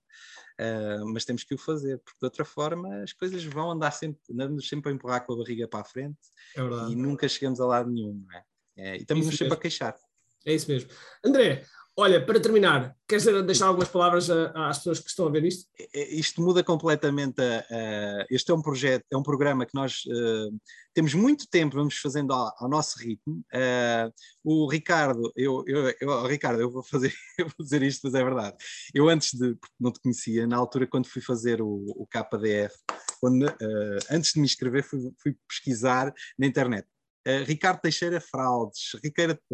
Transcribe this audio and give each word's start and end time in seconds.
uh, 0.60 1.06
mas 1.12 1.24
temos 1.24 1.44
que 1.44 1.54
o 1.54 1.58
fazer, 1.58 1.98
porque 1.98 2.18
de 2.20 2.24
outra 2.24 2.44
forma 2.44 3.02
as 3.02 3.12
coisas 3.12 3.44
vão 3.44 3.70
andar 3.70 3.90
sempre, 3.90 4.20
andamos 4.30 4.68
sempre 4.68 4.90
a 4.90 4.94
empurrar 4.94 5.24
com 5.24 5.32
a 5.32 5.36
barriga 5.36 5.68
para 5.68 5.80
a 5.80 5.84
frente 5.84 6.18
é 6.56 6.60
e 6.90 6.96
nunca 6.96 7.28
chegamos 7.28 7.60
a 7.60 7.66
lado 7.66 7.90
nenhum, 7.90 8.24
não 8.26 8.36
é? 8.36 8.44
é 8.76 8.96
e 8.96 9.00
estamos 9.02 9.26
sempre 9.36 9.54
a 9.54 9.56
queixar. 9.56 9.96
É 10.46 10.54
isso 10.54 10.70
mesmo. 10.70 10.90
André, 11.24 11.64
Olha, 12.00 12.24
para 12.24 12.38
terminar, 12.38 12.94
queres 13.08 13.24
deixar 13.44 13.66
algumas 13.66 13.88
palavras 13.88 14.30
às 14.30 14.78
pessoas 14.78 15.00
que 15.00 15.10
estão 15.10 15.26
a 15.26 15.30
ver 15.30 15.44
isto? 15.44 15.68
É, 15.76 16.00
é, 16.00 16.14
isto 16.14 16.40
muda 16.40 16.62
completamente. 16.62 17.42
A, 17.42 17.58
a, 17.58 18.26
este 18.30 18.52
é 18.52 18.54
um 18.54 18.62
projeto, 18.62 19.04
é 19.10 19.16
um 19.16 19.22
programa 19.24 19.66
que 19.66 19.74
nós 19.74 20.04
uh, 20.06 20.60
temos 20.94 21.12
muito 21.12 21.48
tempo, 21.50 21.74
vamos 21.74 21.96
fazendo 21.96 22.32
ao, 22.32 22.54
ao 22.56 22.68
nosso 22.68 23.00
ritmo. 23.00 23.44
Uh, 23.52 24.12
o 24.44 24.70
Ricardo, 24.70 25.32
eu, 25.34 25.64
eu, 25.66 25.92
eu, 26.00 26.26
Ricardo, 26.28 26.60
eu 26.60 26.70
vou 26.70 26.84
fazer, 26.84 27.12
eu 27.36 27.46
vou 27.46 27.64
dizer 27.64 27.82
isto, 27.82 28.02
mas 28.04 28.14
é 28.14 28.22
verdade. 28.22 28.56
Eu 28.94 29.08
antes 29.08 29.34
de, 29.34 29.58
não 29.80 29.90
te 29.90 29.98
conhecia, 29.98 30.46
na 30.46 30.56
altura 30.56 30.86
quando 30.86 31.08
fui 31.08 31.20
fazer 31.20 31.60
o, 31.60 31.84
o 31.96 32.06
KDF, 32.06 32.76
quando, 33.20 33.42
uh, 33.42 33.98
antes 34.08 34.34
de 34.34 34.38
me 34.38 34.46
inscrever, 34.46 34.84
fui, 34.84 35.00
fui 35.20 35.36
pesquisar 35.48 36.14
na 36.38 36.46
internet 36.46 36.86
uh, 37.28 37.44
Ricardo 37.44 37.80
Teixeira 37.80 38.20
Fraudes, 38.20 38.96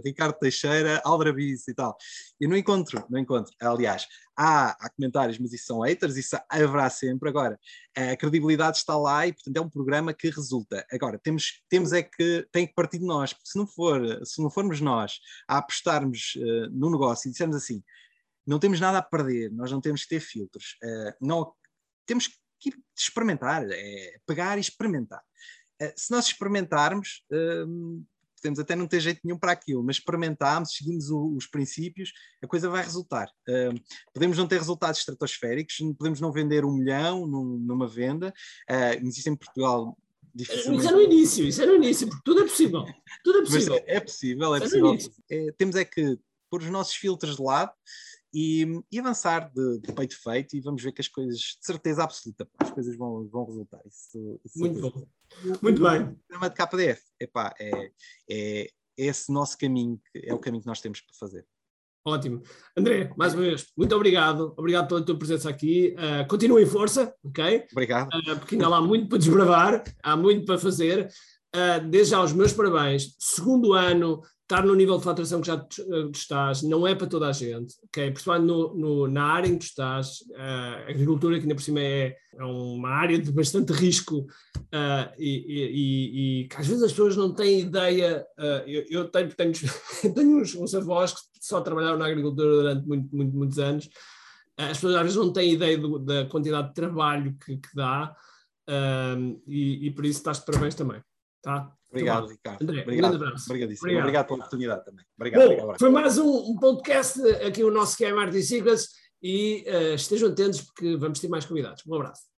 Ricardo, 0.04 0.38
Teixeira 0.38 1.02
Aldrabice 1.04 1.70
e 1.70 1.74
tal. 1.74 1.96
Eu 2.40 2.48
não 2.48 2.56
encontro, 2.56 3.04
não 3.10 3.18
encontro. 3.18 3.52
Aliás, 3.60 4.06
há, 4.36 4.70
há 4.70 4.90
comentários, 4.90 5.38
mas 5.38 5.52
isso 5.52 5.66
são 5.66 5.80
haters, 5.80 6.16
isso 6.16 6.36
haverá 6.48 6.88
sempre. 6.90 7.28
Agora, 7.28 7.58
a 7.96 8.16
credibilidade 8.16 8.78
está 8.78 8.96
lá 8.96 9.26
e, 9.26 9.32
portanto, 9.32 9.56
é 9.56 9.60
um 9.60 9.70
programa 9.70 10.14
que 10.14 10.30
resulta. 10.30 10.86
Agora, 10.92 11.18
temos, 11.18 11.62
temos 11.68 11.92
é 11.92 12.02
que, 12.02 12.46
tem 12.52 12.66
que 12.66 12.74
partir 12.74 12.98
de 12.98 13.06
nós, 13.06 13.32
porque 13.32 13.48
se 13.48 13.58
não, 13.58 13.66
for, 13.66 14.24
se 14.24 14.42
não 14.42 14.50
formos 14.50 14.80
nós 14.80 15.18
a 15.48 15.58
apostarmos 15.58 16.34
uh, 16.36 16.70
no 16.70 16.90
negócio 16.90 17.28
e 17.28 17.32
dissermos 17.32 17.56
assim, 17.56 17.82
não 18.46 18.58
temos 18.58 18.78
nada 18.78 18.98
a 18.98 19.02
perder, 19.02 19.50
nós 19.52 19.70
não 19.72 19.80
temos 19.80 20.02
que 20.02 20.10
ter 20.10 20.20
filtros, 20.20 20.76
uh, 20.84 21.14
não, 21.20 21.52
temos 22.06 22.28
que 22.60 22.72
experimentar, 22.96 23.66
é 23.70 24.18
pegar 24.26 24.56
e 24.56 24.60
experimentar. 24.60 25.22
Eh, 25.80 25.92
se 25.96 26.10
nós 26.10 26.26
experimentarmos, 26.26 27.24
ehm, 27.32 28.02
podemos 28.36 28.58
até 28.58 28.76
não 28.76 28.86
ter 28.86 29.00
jeito 29.00 29.20
nenhum 29.24 29.38
para 29.38 29.52
aquilo, 29.52 29.82
mas 29.82 29.96
experimentarmos, 29.96 30.74
seguimos 30.74 31.10
os 31.10 31.46
princípios, 31.46 32.12
a 32.42 32.46
coisa 32.46 32.68
vai 32.68 32.82
resultar. 32.82 33.30
Ehm, 33.48 33.76
podemos 34.12 34.36
não 34.36 34.46
ter 34.46 34.58
resultados 34.58 35.00
estratosféricos, 35.00 35.76
podemos 35.98 36.20
não 36.20 36.32
vender 36.32 36.64
um 36.64 36.72
milhão 36.72 37.26
numa 37.26 37.88
venda, 37.88 38.32
eh, 38.68 39.00
mas 39.00 39.16
isso 39.16 39.28
em 39.28 39.36
Portugal 39.36 39.96
Dificilmente... 40.34 40.80
Isso 40.80 40.88
é 40.88 40.92
no 40.92 41.00
início, 41.00 41.46
isso 41.46 41.62
é 41.62 41.66
no 41.66 41.74
início, 41.76 42.08
porque 42.08 42.22
tudo 42.24 42.40
é 42.40 42.42
possível. 42.42 42.84
Tudo 43.22 43.38
é 43.38 43.42
possível. 43.42 43.84
é 43.86 44.00
possível, 44.00 44.54
é, 44.54 44.58
é 44.58 44.60
possível. 44.60 44.98
É, 45.30 45.52
temos 45.56 45.76
é 45.76 45.84
que 45.84 46.18
pôr 46.50 46.60
os 46.60 46.70
nossos 46.70 46.96
filtros 46.96 47.36
de 47.36 47.42
lado 47.42 47.70
e, 48.34 48.82
e, 48.90 48.98
avançar 48.98 49.50
de, 49.54 49.78
de, 49.78 49.92
peito 49.92 50.20
feito 50.20 50.56
e 50.56 50.60
vamos 50.60 50.82
ver 50.82 50.90
que 50.90 51.00
as 51.00 51.06
coisas, 51.06 51.38
de 51.38 51.58
certeza 51.60 52.02
absoluta, 52.02 52.48
as 52.58 52.70
coisas 52.70 52.96
vão, 52.96 53.28
vão 53.28 53.46
resultar. 53.46 53.80
Isso, 53.86 54.40
isso 54.44 54.58
Muito 54.58 54.80
bom. 54.80 55.06
Muito 55.62 55.82
bem. 55.82 56.02
O 56.02 56.16
programa 56.26 56.50
de 56.50 56.54
KDF 56.54 57.02
epá, 57.20 57.54
é, 57.60 57.90
é 58.28 58.66
esse 58.96 59.32
nosso 59.32 59.56
caminho, 59.56 60.00
é 60.14 60.34
o 60.34 60.38
caminho 60.38 60.62
que 60.62 60.66
nós 60.66 60.80
temos 60.80 61.00
para 61.00 61.14
fazer. 61.16 61.46
Ótimo. 62.06 62.42
André, 62.76 63.10
mais 63.16 63.32
uma 63.32 63.42
vez, 63.42 63.66
muito 63.74 63.94
obrigado. 63.94 64.52
Obrigado 64.58 64.88
pela 64.88 65.02
tua 65.02 65.16
presença 65.16 65.48
aqui. 65.48 65.96
Uh, 65.96 66.28
continua 66.28 66.60
em 66.60 66.66
força, 66.66 67.14
ok? 67.24 67.66
Obrigado. 67.72 68.08
Uh, 68.08 68.38
porque 68.38 68.56
ainda 68.56 68.66
há 68.66 68.82
muito 68.82 69.08
para 69.08 69.18
desbravar, 69.18 69.84
há 70.02 70.16
muito 70.16 70.44
para 70.44 70.58
fazer. 70.58 71.08
Uh, 71.54 71.88
desde 71.88 72.10
já 72.10 72.20
os 72.20 72.32
meus 72.32 72.52
parabéns. 72.52 73.14
Segundo 73.18 73.72
ano, 73.72 74.20
estar 74.44 74.64
no 74.64 74.74
nível 74.74 74.98
de 74.98 75.04
faturação 75.04 75.40
que 75.40 75.46
já 75.46 75.56
tu, 75.56 75.82
uh, 75.82 76.10
estás 76.10 76.62
não 76.62 76.86
é 76.86 76.94
para 76.94 77.06
toda 77.06 77.28
a 77.28 77.32
gente, 77.32 77.74
ok? 77.84 78.10
Principalmente 78.10 78.46
no, 78.46 78.74
no, 78.74 79.08
na 79.08 79.24
área 79.24 79.48
em 79.48 79.54
que 79.54 79.64
tu 79.64 79.68
estás, 79.68 80.20
uh, 80.32 80.86
a 80.86 80.90
agricultura, 80.90 81.36
que 81.36 81.42
ainda 81.42 81.54
por 81.54 81.62
cima 81.62 81.80
é, 81.80 82.14
é 82.36 82.44
uma 82.44 82.90
área 82.90 83.18
de 83.18 83.32
bastante 83.32 83.72
risco 83.72 84.18
uh, 84.18 85.12
e, 85.18 85.46
e, 85.48 86.42
e, 86.42 86.48
que 86.48 86.56
às 86.56 86.66
vezes 86.66 86.82
as 86.82 86.92
pessoas 86.92 87.16
não 87.16 87.32
têm 87.34 87.60
ideia. 87.60 88.24
eu, 88.66 88.84
eu, 88.90 89.08
tenho, 89.08 89.34
tenho, 89.34 89.52
tenho 90.14 90.36
uns, 90.38 90.54
uns, 90.54 90.74
avós 90.74 91.14
que 91.14 91.20
só 91.40 91.62
trabalharam 91.62 91.98
na 91.98 92.06
agricultura 92.06 92.50
durante 92.50 92.86
muito, 92.86 93.16
muito, 93.16 93.34
muitos 93.34 93.58
anos. 93.58 93.88
as 94.58 94.76
pessoas 94.76 94.96
às 94.96 95.02
vezes 95.02 95.16
não 95.16 95.32
têm 95.32 95.54
ideia 95.54 95.78
do, 95.78 95.98
da 95.98 96.26
quantidade 96.26 96.68
de 96.68 96.74
trabalho 96.74 97.34
que, 97.44 97.56
que 97.56 97.74
dá 97.74 98.14
e, 99.46 99.86
e 99.86 99.90
por 99.90 100.04
isso 100.04 100.18
estás 100.18 100.40
de 100.40 100.44
parabéns 100.44 100.74
também. 100.74 101.02
Tá? 101.42 101.70
Obrigado, 101.94 102.26
Ricardo. 102.26 102.62
André, 102.62 102.82
obrigado. 102.82 103.12
Um 103.12 103.16
abraço. 103.16 103.44
Obrigadíssimo. 103.46 103.86
Obrigado. 103.86 104.02
obrigado 104.02 104.26
pela 104.26 104.38
oportunidade 104.38 104.84
também. 104.84 105.04
Obrigado. 105.16 105.40
Bom, 105.40 105.52
obrigado. 105.52 105.78
Foi 105.78 105.90
mais 105.90 106.18
um, 106.18 106.50
um, 106.50 106.56
podcast 106.56 107.20
aqui 107.46 107.62
o 107.62 107.70
nosso 107.70 107.96
que 107.96 108.04
é 108.04 108.12
Martin 108.12 108.42
Secrets 108.42 108.88
e 109.22 109.64
uh, 109.68 109.94
estejam 109.94 110.28
atentos 110.28 110.60
porque 110.60 110.96
vamos 110.96 111.20
ter 111.20 111.28
mais 111.28 111.46
convidados. 111.46 111.82
Um 111.86 111.94
abraço. 111.94 112.33